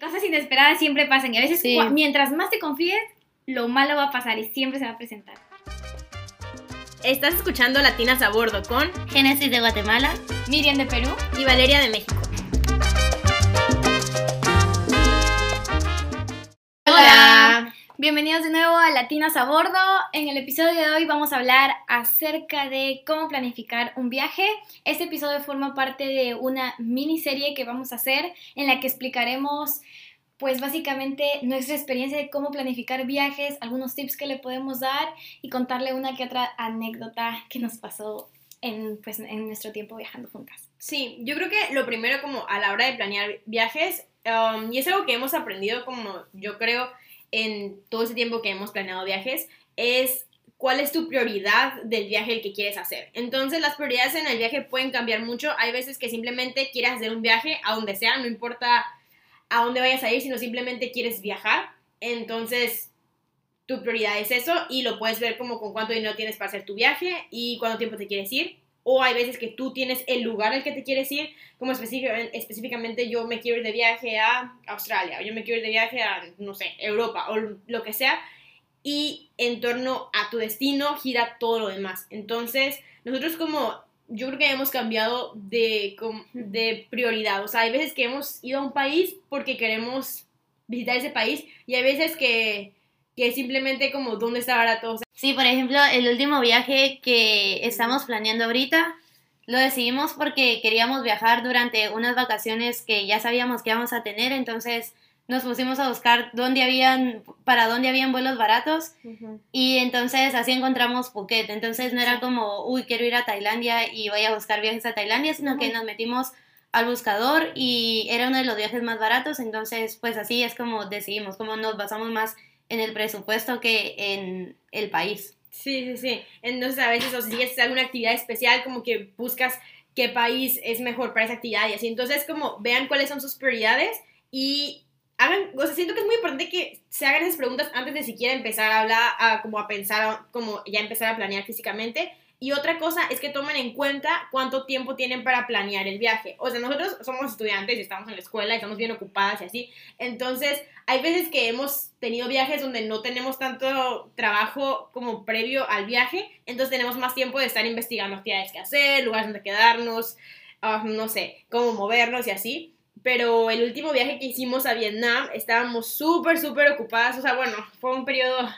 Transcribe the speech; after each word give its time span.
Cosas 0.00 0.22
inesperadas 0.22 0.78
siempre 0.78 1.06
pasan 1.06 1.34
y 1.34 1.38
a 1.38 1.40
veces 1.40 1.60
mientras 1.90 2.30
más 2.30 2.50
te 2.50 2.60
confíes, 2.60 3.00
lo 3.46 3.66
malo 3.66 3.96
va 3.96 4.04
a 4.04 4.10
pasar 4.12 4.38
y 4.38 4.44
siempre 4.44 4.78
se 4.78 4.84
va 4.84 4.92
a 4.92 4.96
presentar. 4.96 5.34
Estás 7.02 7.34
escuchando 7.34 7.82
Latinas 7.82 8.22
a 8.22 8.30
Bordo 8.30 8.62
con 8.62 8.92
Génesis 9.08 9.50
de 9.50 9.58
Guatemala, 9.58 10.14
Miriam 10.48 10.76
de 10.76 10.86
Perú 10.86 11.10
y 11.36 11.44
Valeria 11.44 11.80
de 11.80 11.90
México. 11.90 12.14
Hola. 16.86 17.27
Bienvenidos 18.00 18.44
de 18.44 18.50
nuevo 18.50 18.76
a 18.76 18.92
Latinas 18.92 19.36
a 19.36 19.44
Bordo. 19.44 19.76
En 20.12 20.28
el 20.28 20.36
episodio 20.36 20.72
de 20.72 20.88
hoy 20.90 21.04
vamos 21.04 21.32
a 21.32 21.38
hablar 21.38 21.72
acerca 21.88 22.68
de 22.68 23.02
cómo 23.04 23.26
planificar 23.26 23.92
un 23.96 24.08
viaje. 24.08 24.46
Este 24.84 25.02
episodio 25.02 25.40
forma 25.40 25.74
parte 25.74 26.06
de 26.06 26.36
una 26.36 26.76
miniserie 26.78 27.54
que 27.54 27.64
vamos 27.64 27.90
a 27.90 27.96
hacer 27.96 28.32
en 28.54 28.68
la 28.68 28.78
que 28.78 28.86
explicaremos 28.86 29.80
pues 30.36 30.60
básicamente 30.60 31.24
nuestra 31.42 31.74
experiencia 31.74 32.18
de 32.18 32.30
cómo 32.30 32.52
planificar 32.52 33.04
viajes, 33.04 33.58
algunos 33.60 33.96
tips 33.96 34.16
que 34.16 34.26
le 34.26 34.38
podemos 34.38 34.78
dar 34.78 35.08
y 35.42 35.48
contarle 35.48 35.92
una 35.92 36.14
que 36.14 36.26
otra 36.26 36.52
anécdota 36.56 37.46
que 37.50 37.58
nos 37.58 37.78
pasó 37.78 38.30
en, 38.60 39.00
pues, 39.02 39.18
en 39.18 39.48
nuestro 39.48 39.72
tiempo 39.72 39.96
viajando 39.96 40.28
juntas. 40.28 40.68
Sí, 40.78 41.18
yo 41.22 41.34
creo 41.34 41.50
que 41.50 41.74
lo 41.74 41.84
primero 41.84 42.22
como 42.22 42.46
a 42.46 42.60
la 42.60 42.72
hora 42.72 42.86
de 42.86 42.92
planear 42.92 43.40
viajes, 43.46 44.06
um, 44.24 44.72
y 44.72 44.78
es 44.78 44.86
algo 44.86 45.04
que 45.04 45.14
hemos 45.14 45.34
aprendido 45.34 45.84
como 45.84 46.22
yo 46.32 46.58
creo 46.58 46.88
en 47.30 47.80
todo 47.88 48.02
ese 48.02 48.14
tiempo 48.14 48.42
que 48.42 48.50
hemos 48.50 48.70
planeado 48.70 49.04
viajes 49.04 49.48
es 49.76 50.26
cuál 50.56 50.80
es 50.80 50.92
tu 50.92 51.08
prioridad 51.08 51.82
del 51.84 52.08
viaje 52.08 52.32
el 52.32 52.42
que 52.42 52.52
quieres 52.52 52.76
hacer. 52.76 53.10
Entonces 53.14 53.60
las 53.60 53.76
prioridades 53.76 54.14
en 54.14 54.26
el 54.26 54.38
viaje 54.38 54.62
pueden 54.62 54.90
cambiar 54.90 55.22
mucho. 55.22 55.52
Hay 55.58 55.72
veces 55.72 55.98
que 55.98 56.08
simplemente 56.08 56.70
quieres 56.72 56.92
hacer 56.92 57.14
un 57.14 57.22
viaje 57.22 57.60
a 57.64 57.74
donde 57.74 57.94
sea, 57.94 58.18
no 58.18 58.26
importa 58.26 58.84
a 59.48 59.64
dónde 59.64 59.80
vayas 59.80 60.02
a 60.02 60.12
ir, 60.12 60.20
sino 60.20 60.36
simplemente 60.36 60.90
quieres 60.90 61.22
viajar. 61.22 61.70
Entonces 62.00 62.90
tu 63.66 63.82
prioridad 63.82 64.18
es 64.18 64.30
eso 64.30 64.54
y 64.68 64.82
lo 64.82 64.98
puedes 64.98 65.20
ver 65.20 65.38
como 65.38 65.60
con 65.60 65.72
cuánto 65.72 65.92
dinero 65.92 66.16
tienes 66.16 66.36
para 66.36 66.48
hacer 66.48 66.64
tu 66.64 66.74
viaje 66.74 67.26
y 67.30 67.58
cuánto 67.58 67.78
tiempo 67.78 67.96
te 67.96 68.06
quieres 68.06 68.32
ir 68.32 68.58
o 68.90 69.02
hay 69.02 69.12
veces 69.12 69.36
que 69.36 69.48
tú 69.48 69.74
tienes 69.74 70.02
el 70.06 70.22
lugar 70.22 70.54
al 70.54 70.64
que 70.64 70.72
te 70.72 70.82
quieres 70.82 71.12
ir, 71.12 71.28
como 71.58 71.72
específicamente 71.72 73.10
yo 73.10 73.26
me 73.26 73.38
quiero 73.38 73.58
ir 73.58 73.62
de 73.62 73.72
viaje 73.72 74.18
a 74.18 74.56
Australia, 74.66 75.18
o 75.20 75.22
yo 75.22 75.34
me 75.34 75.44
quiero 75.44 75.58
ir 75.58 75.66
de 75.66 75.72
viaje 75.72 76.00
a, 76.00 76.24
no 76.38 76.54
sé, 76.54 76.72
Europa, 76.78 77.26
o 77.28 77.36
lo 77.36 77.82
que 77.82 77.92
sea, 77.92 78.18
y 78.82 79.28
en 79.36 79.60
torno 79.60 80.08
a 80.14 80.30
tu 80.30 80.38
destino 80.38 80.96
gira 80.96 81.36
todo 81.38 81.58
lo 81.58 81.68
demás. 81.68 82.06
Entonces, 82.08 82.80
nosotros 83.04 83.36
como, 83.36 83.74
yo 84.08 84.28
creo 84.28 84.38
que 84.38 84.50
hemos 84.50 84.70
cambiado 84.70 85.32
de, 85.34 85.94
de 86.32 86.86
prioridad, 86.88 87.44
o 87.44 87.48
sea, 87.48 87.60
hay 87.60 87.72
veces 87.72 87.92
que 87.92 88.04
hemos 88.04 88.42
ido 88.42 88.60
a 88.60 88.62
un 88.62 88.72
país 88.72 89.16
porque 89.28 89.58
queremos 89.58 90.24
visitar 90.66 90.96
ese 90.96 91.10
país, 91.10 91.44
y 91.66 91.74
hay 91.74 91.82
veces 91.82 92.16
que 92.16 92.72
que 93.18 93.32
simplemente 93.32 93.90
como 93.90 94.14
dónde 94.14 94.38
está 94.38 94.56
barato. 94.56 94.96
Sí, 95.18 95.32
por 95.32 95.44
ejemplo, 95.44 95.78
el 95.92 96.08
último 96.08 96.38
viaje 96.38 97.00
que 97.02 97.66
estamos 97.66 98.04
planeando 98.04 98.44
ahorita, 98.44 98.94
lo 99.46 99.58
decidimos 99.58 100.12
porque 100.12 100.60
queríamos 100.62 101.02
viajar 101.02 101.42
durante 101.42 101.88
unas 101.88 102.14
vacaciones 102.14 102.82
que 102.82 103.04
ya 103.04 103.18
sabíamos 103.18 103.62
que 103.62 103.70
íbamos 103.70 103.92
a 103.92 104.04
tener, 104.04 104.30
entonces 104.30 104.94
nos 105.26 105.42
pusimos 105.42 105.80
a 105.80 105.88
buscar 105.88 106.30
dónde 106.34 106.62
habían, 106.62 107.24
para 107.42 107.66
dónde 107.66 107.88
habían 107.88 108.12
vuelos 108.12 108.38
baratos 108.38 108.92
y 109.50 109.78
entonces 109.78 110.36
así 110.36 110.52
encontramos 110.52 111.10
Phuket. 111.10 111.50
Entonces 111.50 111.92
no 111.92 112.00
era 112.00 112.20
como, 112.20 112.64
uy, 112.66 112.84
quiero 112.84 113.04
ir 113.04 113.16
a 113.16 113.24
Tailandia 113.24 113.92
y 113.92 114.10
voy 114.10 114.24
a 114.24 114.34
buscar 114.34 114.60
viajes 114.60 114.86
a 114.86 114.94
Tailandia, 114.94 115.34
sino 115.34 115.58
que 115.58 115.72
nos 115.72 115.84
metimos 115.84 116.28
al 116.70 116.86
buscador 116.86 117.50
y 117.56 118.06
era 118.08 118.28
uno 118.28 118.38
de 118.38 118.44
los 118.44 118.56
viajes 118.56 118.84
más 118.84 119.00
baratos, 119.00 119.40
entonces 119.40 119.96
pues 120.00 120.16
así 120.16 120.44
es 120.44 120.54
como 120.54 120.86
decidimos, 120.86 121.36
como 121.36 121.56
nos 121.56 121.76
basamos 121.76 122.08
más 122.10 122.36
en 122.68 122.80
el 122.80 122.92
presupuesto 122.92 123.60
que 123.60 123.94
en 123.96 124.56
el 124.72 124.90
país. 124.90 125.36
Sí, 125.50 125.84
sí, 125.84 125.96
sí. 125.96 126.22
Entonces 126.42 126.78
a 126.78 126.90
veces 126.90 127.12
o 127.14 127.22
si 127.22 127.42
haces 127.42 127.58
alguna 127.58 127.82
actividad 127.82 128.14
especial, 128.14 128.62
como 128.62 128.82
que 128.82 129.10
buscas 129.16 129.58
qué 129.94 130.08
país 130.08 130.60
es 130.62 130.80
mejor 130.80 131.12
para 131.12 131.24
esa 131.24 131.34
actividad 131.34 131.68
y 131.68 131.74
así. 131.74 131.88
Entonces 131.88 132.24
como 132.24 132.58
vean 132.60 132.86
cuáles 132.86 133.08
son 133.08 133.20
sus 133.20 133.34
prioridades 133.34 133.98
y 134.30 134.84
hagan, 135.16 135.50
o 135.56 135.66
sea, 135.66 135.74
siento 135.74 135.94
que 135.94 136.00
es 136.00 136.06
muy 136.06 136.14
importante 136.14 136.48
que 136.48 136.80
se 136.88 137.06
hagan 137.06 137.22
esas 137.22 137.36
preguntas 137.36 137.70
antes 137.74 137.94
de 137.94 138.04
siquiera 138.04 138.34
empezar 138.34 138.70
a 138.70 138.80
hablar, 138.80 139.12
a, 139.18 139.42
como 139.42 139.58
a 139.58 139.66
pensar, 139.66 140.20
como 140.30 140.62
ya 140.64 140.80
empezar 140.80 141.12
a 141.12 141.16
planear 141.16 141.44
físicamente 141.44 142.12
y 142.40 142.52
otra 142.52 142.78
cosa 142.78 143.00
es 143.10 143.18
que 143.18 143.30
tomen 143.30 143.56
en 143.56 143.72
cuenta 143.72 144.28
cuánto 144.30 144.64
tiempo 144.64 144.94
tienen 144.94 145.24
para 145.24 145.48
planear 145.48 145.88
el 145.88 145.98
viaje. 145.98 146.36
O 146.38 146.48
sea, 146.50 146.60
nosotros 146.60 146.96
somos 147.04 147.32
estudiantes 147.32 147.76
y 147.76 147.80
estamos 147.80 148.08
en 148.08 148.14
la 148.14 148.20
escuela 148.20 148.52
y 148.52 148.56
estamos 148.56 148.76
bien 148.76 148.92
ocupadas 148.92 149.40
y 149.40 149.44
así. 149.44 149.72
Entonces, 149.98 150.62
hay 150.86 151.02
veces 151.02 151.30
que 151.30 151.48
hemos 151.48 151.90
tenido 151.98 152.28
viajes 152.28 152.62
donde 152.62 152.82
no 152.82 153.02
tenemos 153.02 153.40
tanto 153.40 154.12
trabajo 154.14 154.90
como 154.92 155.24
previo 155.24 155.68
al 155.68 155.86
viaje. 155.86 156.30
Entonces, 156.46 156.70
tenemos 156.70 156.96
más 156.96 157.16
tiempo 157.16 157.40
de 157.40 157.46
estar 157.46 157.66
investigando 157.66 158.16
actividades 158.16 158.52
que 158.52 158.60
hacer, 158.60 159.04
lugares 159.04 159.26
donde 159.26 159.42
quedarnos, 159.42 160.16
ah, 160.62 160.84
no 160.86 161.08
sé, 161.08 161.44
cómo 161.50 161.72
movernos 161.72 162.28
y 162.28 162.30
así. 162.30 162.74
Pero 163.02 163.50
el 163.50 163.64
último 163.64 163.92
viaje 163.92 164.20
que 164.20 164.26
hicimos 164.26 164.64
a 164.64 164.74
Vietnam 164.74 165.28
estábamos 165.34 165.88
súper, 165.88 166.38
súper 166.38 166.70
ocupadas. 166.70 167.18
O 167.18 167.22
sea, 167.22 167.34
bueno, 167.34 167.56
fue 167.80 167.96
un 167.96 168.04
periodo 168.04 168.48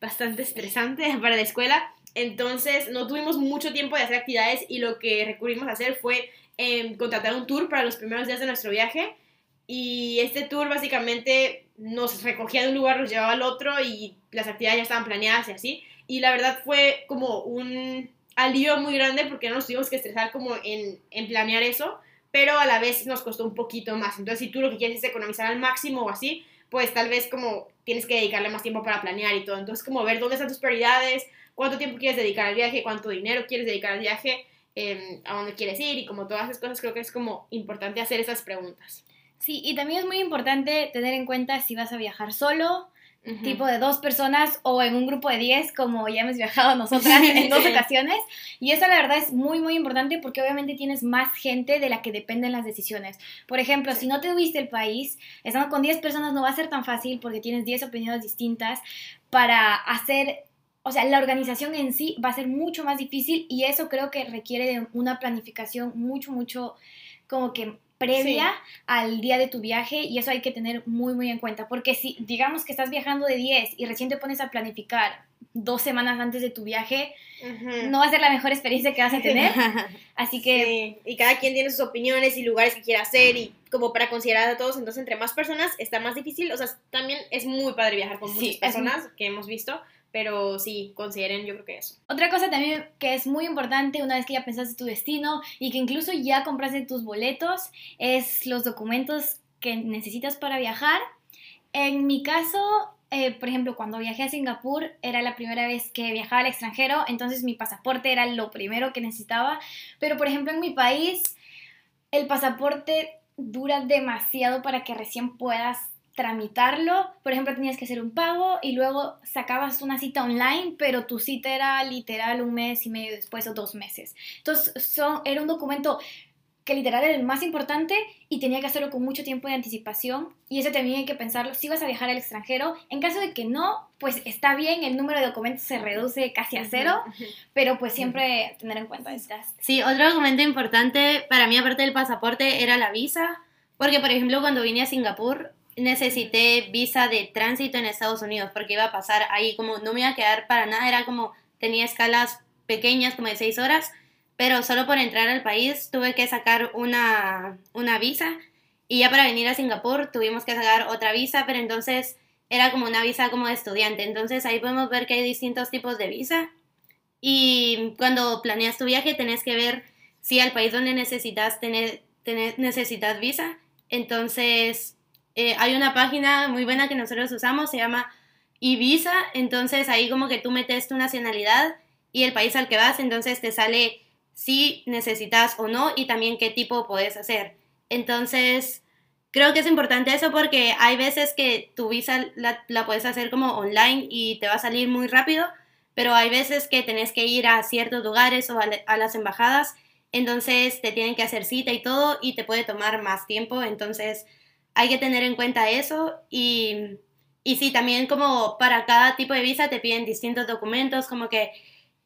bastante 0.00 0.42
estresante 0.42 1.16
para 1.20 1.36
la 1.36 1.42
escuela 1.42 1.94
entonces 2.22 2.90
no 2.90 3.06
tuvimos 3.06 3.36
mucho 3.36 3.72
tiempo 3.72 3.96
de 3.96 4.02
hacer 4.02 4.16
actividades 4.16 4.64
y 4.68 4.78
lo 4.78 4.98
que 4.98 5.24
recurrimos 5.24 5.68
a 5.68 5.72
hacer 5.72 5.94
fue 5.94 6.30
em, 6.56 6.96
contratar 6.96 7.34
un 7.34 7.46
tour 7.46 7.68
para 7.68 7.84
los 7.84 7.96
primeros 7.96 8.26
días 8.26 8.40
de 8.40 8.46
nuestro 8.46 8.70
viaje. 8.70 9.14
Y 9.66 10.18
este 10.20 10.42
tour 10.42 10.68
básicamente 10.68 11.66
nos 11.76 12.22
recogía 12.22 12.62
de 12.62 12.68
un 12.68 12.74
lugar, 12.74 12.98
nos 13.00 13.10
llevaba 13.10 13.32
al 13.32 13.42
otro 13.42 13.72
y 13.82 14.16
las 14.32 14.48
actividades 14.48 14.78
ya 14.78 14.82
estaban 14.82 15.04
planeadas 15.04 15.48
y 15.48 15.52
así. 15.52 15.84
Y 16.06 16.20
la 16.20 16.32
verdad 16.32 16.60
fue 16.64 17.04
como 17.06 17.42
un 17.42 18.10
alivio 18.34 18.78
muy 18.78 18.94
grande 18.94 19.26
porque 19.26 19.48
no 19.48 19.56
nos 19.56 19.66
tuvimos 19.66 19.90
que 19.90 19.96
estresar 19.96 20.32
como 20.32 20.56
en, 20.64 20.98
en 21.10 21.28
planear 21.28 21.62
eso, 21.62 22.00
pero 22.30 22.58
a 22.58 22.66
la 22.66 22.78
vez 22.78 23.06
nos 23.06 23.22
costó 23.22 23.44
un 23.44 23.54
poquito 23.54 23.94
más. 23.96 24.18
Entonces 24.18 24.40
si 24.40 24.48
tú 24.48 24.60
lo 24.60 24.70
que 24.70 24.76
quieres 24.78 24.98
es 24.98 25.04
economizar 25.04 25.46
al 25.46 25.58
máximo 25.58 26.02
o 26.02 26.10
así, 26.10 26.44
pues 26.70 26.92
tal 26.92 27.08
vez 27.08 27.28
como 27.28 27.68
tienes 27.84 28.06
que 28.06 28.16
dedicarle 28.16 28.48
más 28.50 28.62
tiempo 28.62 28.82
para 28.82 29.00
planear 29.00 29.36
y 29.36 29.44
todo. 29.44 29.58
Entonces 29.58 29.84
como 29.84 30.02
ver 30.02 30.18
dónde 30.18 30.34
están 30.34 30.48
tus 30.48 30.58
prioridades, 30.58 31.26
cuánto 31.58 31.76
tiempo 31.76 31.98
quieres 31.98 32.16
dedicar 32.16 32.46
al 32.46 32.54
viaje, 32.54 32.84
cuánto 32.84 33.08
dinero 33.08 33.44
quieres 33.48 33.66
dedicar 33.66 33.94
al 33.94 33.98
viaje, 33.98 34.46
em, 34.76 35.20
a 35.24 35.34
dónde 35.34 35.54
quieres 35.54 35.80
ir 35.80 35.98
y 35.98 36.06
como 36.06 36.28
todas 36.28 36.44
esas 36.44 36.60
cosas 36.60 36.80
creo 36.80 36.94
que 36.94 37.00
es 37.00 37.10
como 37.10 37.48
importante 37.50 38.00
hacer 38.00 38.20
esas 38.20 38.42
preguntas. 38.42 39.04
Sí, 39.40 39.60
y 39.64 39.74
también 39.74 39.98
es 39.98 40.06
muy 40.06 40.20
importante 40.20 40.88
tener 40.92 41.14
en 41.14 41.26
cuenta 41.26 41.60
si 41.60 41.74
vas 41.74 41.92
a 41.92 41.96
viajar 41.96 42.32
solo, 42.32 42.90
tipo 43.42 43.66
de 43.66 43.78
dos 43.78 43.98
personas 43.98 44.58
o 44.62 44.80
en 44.82 44.94
un 44.94 45.06
grupo 45.06 45.28
de 45.28 45.36
diez, 45.36 45.72
como 45.72 46.08
ya 46.08 46.22
hemos 46.22 46.36
viajado 46.36 46.76
nosotras 46.76 47.20
en 47.22 47.50
dos 47.50 47.66
ocasiones. 47.66 48.16
Y 48.60 48.70
eso 48.70 48.86
la 48.86 49.02
verdad 49.02 49.18
es 49.18 49.32
muy, 49.32 49.60
muy 49.60 49.74
importante 49.74 50.18
porque 50.18 50.40
obviamente 50.40 50.76
tienes 50.76 51.02
más 51.02 51.34
gente 51.34 51.80
de 51.80 51.88
la 51.88 52.00
que 52.00 52.12
dependen 52.12 52.52
las 52.52 52.64
decisiones. 52.64 53.18
Por 53.46 53.58
ejemplo, 53.58 53.94
si 53.94 54.06
no 54.06 54.20
te 54.20 54.34
viste 54.34 54.58
el 54.58 54.68
país, 54.68 55.18
estando 55.44 55.68
con 55.68 55.82
10 55.82 55.98
personas 55.98 56.32
no 56.32 56.42
va 56.42 56.50
a 56.50 56.56
ser 56.56 56.68
tan 56.68 56.84
fácil 56.84 57.18
porque 57.20 57.40
tienes 57.40 57.64
10 57.64 57.82
opiniones 57.82 58.22
distintas 58.22 58.78
para 59.28 59.74
hacer 59.74 60.44
o 60.88 60.92
sea, 60.92 61.04
la 61.04 61.18
organización 61.18 61.74
en 61.74 61.92
sí 61.92 62.16
va 62.24 62.30
a 62.30 62.34
ser 62.34 62.48
mucho 62.48 62.82
más 62.82 62.96
difícil 62.96 63.46
y 63.50 63.64
eso 63.64 63.90
creo 63.90 64.10
que 64.10 64.24
requiere 64.24 64.64
de 64.64 64.86
una 64.94 65.18
planificación 65.18 65.92
mucho, 65.94 66.32
mucho 66.32 66.76
como 67.26 67.52
que 67.52 67.76
previa 67.98 68.54
al 68.86 69.20
día 69.20 69.36
de 69.36 69.48
tu 69.48 69.60
viaje 69.60 70.02
y 70.02 70.18
eso 70.18 70.30
hay 70.30 70.40
que 70.40 70.50
tener 70.50 70.82
muy, 70.86 71.14
muy 71.14 71.28
en 71.30 71.38
cuenta. 71.38 71.68
Porque 71.68 71.94
si 71.94 72.16
digamos 72.20 72.64
que 72.64 72.72
estás 72.72 72.88
viajando 72.88 73.26
de 73.26 73.36
10 73.36 73.74
y 73.76 73.84
recién 73.84 74.08
te 74.08 74.16
pones 74.16 74.40
a 74.40 74.50
planificar 74.50 75.26
dos 75.52 75.82
semanas 75.82 76.18
antes 76.20 76.40
de 76.40 76.48
tu 76.48 76.64
viaje, 76.64 77.12
no 77.90 77.98
va 77.98 78.06
a 78.06 78.10
ser 78.10 78.20
la 78.20 78.30
mejor 78.30 78.52
experiencia 78.52 78.94
que 78.94 79.02
vas 79.02 79.12
a 79.12 79.20
tener. 79.20 79.52
Así 80.14 80.40
que... 80.40 81.00
Y 81.04 81.16
cada 81.16 81.38
quien 81.38 81.52
tiene 81.52 81.70
sus 81.70 81.80
opiniones 81.80 82.36
y 82.38 82.44
lugares 82.44 82.74
que 82.74 82.82
quiere 82.82 83.02
hacer 83.02 83.36
y 83.36 83.52
como 83.70 83.92
para 83.92 84.08
considerar 84.08 84.48
a 84.48 84.56
todos, 84.56 84.78
entonces 84.78 85.00
entre 85.00 85.16
más 85.16 85.32
personas 85.34 85.72
está 85.78 86.00
más 86.00 86.14
difícil. 86.14 86.50
O 86.50 86.56
sea, 86.56 86.68
también 86.90 87.18
es 87.30 87.44
muy 87.44 87.74
padre 87.74 87.96
viajar 87.96 88.18
con 88.18 88.32
muchas 88.32 88.56
personas 88.56 89.08
que 89.18 89.26
hemos 89.26 89.46
visto 89.46 89.78
pero 90.12 90.58
sí, 90.58 90.92
consideren 90.94 91.46
yo 91.46 91.54
creo 91.54 91.64
que 91.64 91.78
eso. 91.78 91.96
Otra 92.08 92.30
cosa 92.30 92.50
también 92.50 92.88
que 92.98 93.14
es 93.14 93.26
muy 93.26 93.44
importante 93.44 94.02
una 94.02 94.16
vez 94.16 94.26
que 94.26 94.34
ya 94.34 94.44
pensaste 94.44 94.74
tu 94.74 94.84
destino 94.84 95.42
y 95.58 95.70
que 95.70 95.78
incluso 95.78 96.12
ya 96.12 96.44
compraste 96.44 96.86
tus 96.86 97.04
boletos 97.04 97.70
es 97.98 98.46
los 98.46 98.64
documentos 98.64 99.40
que 99.60 99.76
necesitas 99.76 100.36
para 100.36 100.58
viajar. 100.58 101.00
En 101.72 102.06
mi 102.06 102.22
caso, 102.22 102.58
eh, 103.10 103.32
por 103.32 103.48
ejemplo, 103.48 103.76
cuando 103.76 103.98
viajé 103.98 104.22
a 104.22 104.28
Singapur 104.28 104.92
era 105.02 105.22
la 105.22 105.36
primera 105.36 105.66
vez 105.66 105.90
que 105.90 106.12
viajaba 106.12 106.40
al 106.40 106.46
extranjero, 106.46 107.04
entonces 107.06 107.42
mi 107.42 107.54
pasaporte 107.54 108.10
era 108.12 108.26
lo 108.26 108.50
primero 108.50 108.92
que 108.92 109.00
necesitaba. 109.00 109.60
Pero 109.98 110.16
por 110.16 110.28
ejemplo 110.28 110.52
en 110.52 110.60
mi 110.60 110.70
país 110.70 111.22
el 112.10 112.26
pasaporte 112.26 113.10
dura 113.36 113.80
demasiado 113.80 114.62
para 114.62 114.84
que 114.84 114.94
recién 114.94 115.36
puedas 115.36 115.78
tramitarlo. 116.18 117.12
Por 117.22 117.30
ejemplo, 117.30 117.54
tenías 117.54 117.76
que 117.76 117.84
hacer 117.84 118.02
un 118.02 118.10
pago 118.10 118.58
y 118.60 118.72
luego 118.72 119.14
sacabas 119.22 119.82
una 119.82 120.00
cita 120.00 120.24
online, 120.24 120.74
pero 120.76 121.06
tu 121.06 121.20
cita 121.20 121.54
era 121.54 121.84
literal 121.84 122.42
un 122.42 122.54
mes 122.54 122.84
y 122.86 122.90
medio 122.90 123.12
después 123.14 123.46
o 123.46 123.54
dos 123.54 123.76
meses. 123.76 124.16
Entonces, 124.38 124.84
son, 124.84 125.22
era 125.24 125.40
un 125.40 125.46
documento 125.46 126.00
que 126.64 126.74
literal 126.74 127.04
era 127.04 127.14
el 127.14 127.22
más 127.22 127.44
importante 127.44 127.94
y 128.28 128.40
tenía 128.40 128.58
que 128.58 128.66
hacerlo 128.66 128.90
con 128.90 129.02
mucho 129.04 129.22
tiempo 129.22 129.46
de 129.46 129.54
anticipación 129.54 130.34
y 130.48 130.58
eso 130.58 130.72
también 130.72 130.98
hay 130.98 131.04
que 131.04 131.14
pensarlo 131.14 131.54
si 131.54 131.68
vas 131.68 131.80
a 131.82 131.86
viajar 131.86 132.10
al 132.10 132.18
extranjero. 132.18 132.74
En 132.90 133.00
caso 133.00 133.20
de 133.20 133.32
que 133.32 133.44
no, 133.44 133.88
pues 133.98 134.20
está 134.24 134.56
bien, 134.56 134.82
el 134.82 134.96
número 134.96 135.20
de 135.20 135.26
documentos 135.26 135.62
se 135.62 135.78
reduce 135.78 136.32
casi 136.32 136.56
a 136.56 136.64
cero, 136.64 137.00
pero 137.52 137.78
pues 137.78 137.92
siempre 137.92 138.56
tener 138.58 138.76
en 138.76 138.86
cuenta 138.86 139.14
estas. 139.14 139.54
Sí, 139.60 139.82
otro 139.82 140.10
documento 140.10 140.42
importante 140.42 141.24
para 141.30 141.46
mí 141.46 141.56
aparte 141.56 141.82
del 141.82 141.92
pasaporte 141.92 142.60
era 142.64 142.76
la 142.76 142.90
visa, 142.90 143.40
porque 143.76 144.00
por 144.00 144.10
ejemplo 144.10 144.40
cuando 144.40 144.62
vine 144.62 144.82
a 144.82 144.86
Singapur 144.86 145.54
necesité 145.80 146.68
visa 146.70 147.08
de 147.08 147.30
tránsito 147.32 147.78
en 147.78 147.86
Estados 147.86 148.22
Unidos 148.22 148.50
porque 148.52 148.74
iba 148.74 148.84
a 148.84 148.92
pasar 148.92 149.22
ahí 149.30 149.56
como 149.56 149.78
no 149.78 149.92
me 149.92 150.00
iba 150.00 150.10
a 150.10 150.14
quedar 150.14 150.46
para 150.46 150.66
nada, 150.66 150.88
era 150.88 151.04
como 151.04 151.32
tenía 151.58 151.84
escalas 151.84 152.40
pequeñas 152.66 153.14
como 153.14 153.28
de 153.28 153.36
seis 153.36 153.58
horas 153.58 153.92
pero 154.38 154.62
solo 154.62 154.86
por 154.86 154.98
entrar 154.98 155.26
al 155.28 155.42
país 155.42 155.90
tuve 155.90 156.14
que 156.14 156.28
sacar 156.28 156.70
una, 156.74 157.58
una 157.72 157.98
visa 157.98 158.38
y 158.86 159.00
ya 159.00 159.10
para 159.10 159.24
venir 159.24 159.48
a 159.48 159.54
Singapur 159.54 160.12
tuvimos 160.12 160.44
que 160.44 160.54
sacar 160.54 160.86
otra 160.86 161.12
visa, 161.12 161.42
pero 161.44 161.58
entonces 161.58 162.16
era 162.48 162.70
como 162.70 162.86
una 162.86 163.02
visa 163.02 163.30
como 163.30 163.48
de 163.48 163.54
estudiante. 163.54 164.04
Entonces 164.04 164.46
ahí 164.46 164.60
podemos 164.60 164.90
ver 164.90 165.06
que 165.06 165.14
hay 165.14 165.24
distintos 165.24 165.70
tipos 165.70 165.98
de 165.98 166.06
visa 166.06 166.50
y 167.20 167.94
cuando 167.98 168.40
planeas 168.40 168.78
tu 168.78 168.84
viaje 168.84 169.12
tenés 169.14 169.42
que 169.42 169.56
ver 169.56 169.82
si 170.20 170.38
al 170.38 170.52
país 170.52 170.70
donde 170.70 170.94
necesitas 170.94 171.58
tener, 171.58 172.02
tener 172.22 172.60
necesitas 172.60 173.18
visa. 173.18 173.58
Entonces 173.88 174.94
eh, 175.34 175.54
hay 175.58 175.74
una 175.74 175.94
página 175.94 176.48
muy 176.48 176.64
buena 176.64 176.88
que 176.88 176.94
nosotros 176.94 177.30
usamos, 177.32 177.70
se 177.70 177.78
llama 177.78 178.10
eVisa. 178.60 179.12
Entonces 179.34 179.88
ahí 179.88 180.08
como 180.08 180.28
que 180.28 180.38
tú 180.38 180.50
metes 180.50 180.88
tu 180.88 180.96
nacionalidad 180.96 181.76
y 182.12 182.24
el 182.24 182.32
país 182.32 182.56
al 182.56 182.68
que 182.68 182.76
vas, 182.76 183.00
entonces 183.00 183.40
te 183.40 183.52
sale 183.52 184.02
si 184.34 184.84
necesitas 184.86 185.56
o 185.58 185.68
no 185.68 185.92
y 185.96 186.06
también 186.06 186.38
qué 186.38 186.50
tipo 186.50 186.86
puedes 186.86 187.16
hacer. 187.16 187.56
Entonces, 187.88 188.82
creo 189.30 189.52
que 189.52 189.60
es 189.60 189.66
importante 189.66 190.14
eso 190.14 190.30
porque 190.30 190.74
hay 190.78 190.96
veces 190.96 191.34
que 191.36 191.72
tu 191.74 191.88
visa 191.88 192.26
la, 192.36 192.86
puedes 192.86 193.04
hacer 193.04 193.30
como 193.30 193.58
online 193.58 194.06
y 194.10 194.38
te 194.38 194.46
va 194.46 194.54
a 194.54 194.58
salir 194.58 194.88
muy 194.88 195.06
rápido, 195.06 195.46
pero 195.94 196.14
hay 196.14 196.30
veces 196.30 196.68
que 196.68 196.82
tenés 196.82 197.12
que 197.12 197.26
ir 197.26 197.46
a 197.46 197.62
ciertos 197.62 198.04
lugares 198.04 198.48
o 198.50 198.60
a, 198.60 198.96
las 198.96 199.14
embajadas, 199.14 199.74
entonces 200.12 200.80
te 200.80 200.92
tienen 200.92 201.14
que 201.14 201.22
hacer 201.22 201.44
cita 201.44 201.72
y 201.72 201.82
todo 201.82 202.18
y 202.22 202.34
te 202.34 202.44
puede 202.44 202.64
tomar 202.64 203.02
más 203.02 203.26
tiempo, 203.26 203.62
entonces 203.62 204.24
hay 204.78 204.88
que 204.88 204.98
tener 204.98 205.24
en 205.24 205.34
cuenta 205.34 205.68
eso 205.70 206.14
y, 206.30 206.98
y 207.42 207.56
sí, 207.56 207.72
también 207.72 208.06
como 208.06 208.56
para 208.58 208.86
cada 208.86 209.16
tipo 209.16 209.34
de 209.34 209.40
visa 209.42 209.68
te 209.68 209.80
piden 209.80 210.04
distintos 210.04 210.46
documentos, 210.46 211.08
como 211.08 211.28
que 211.28 211.50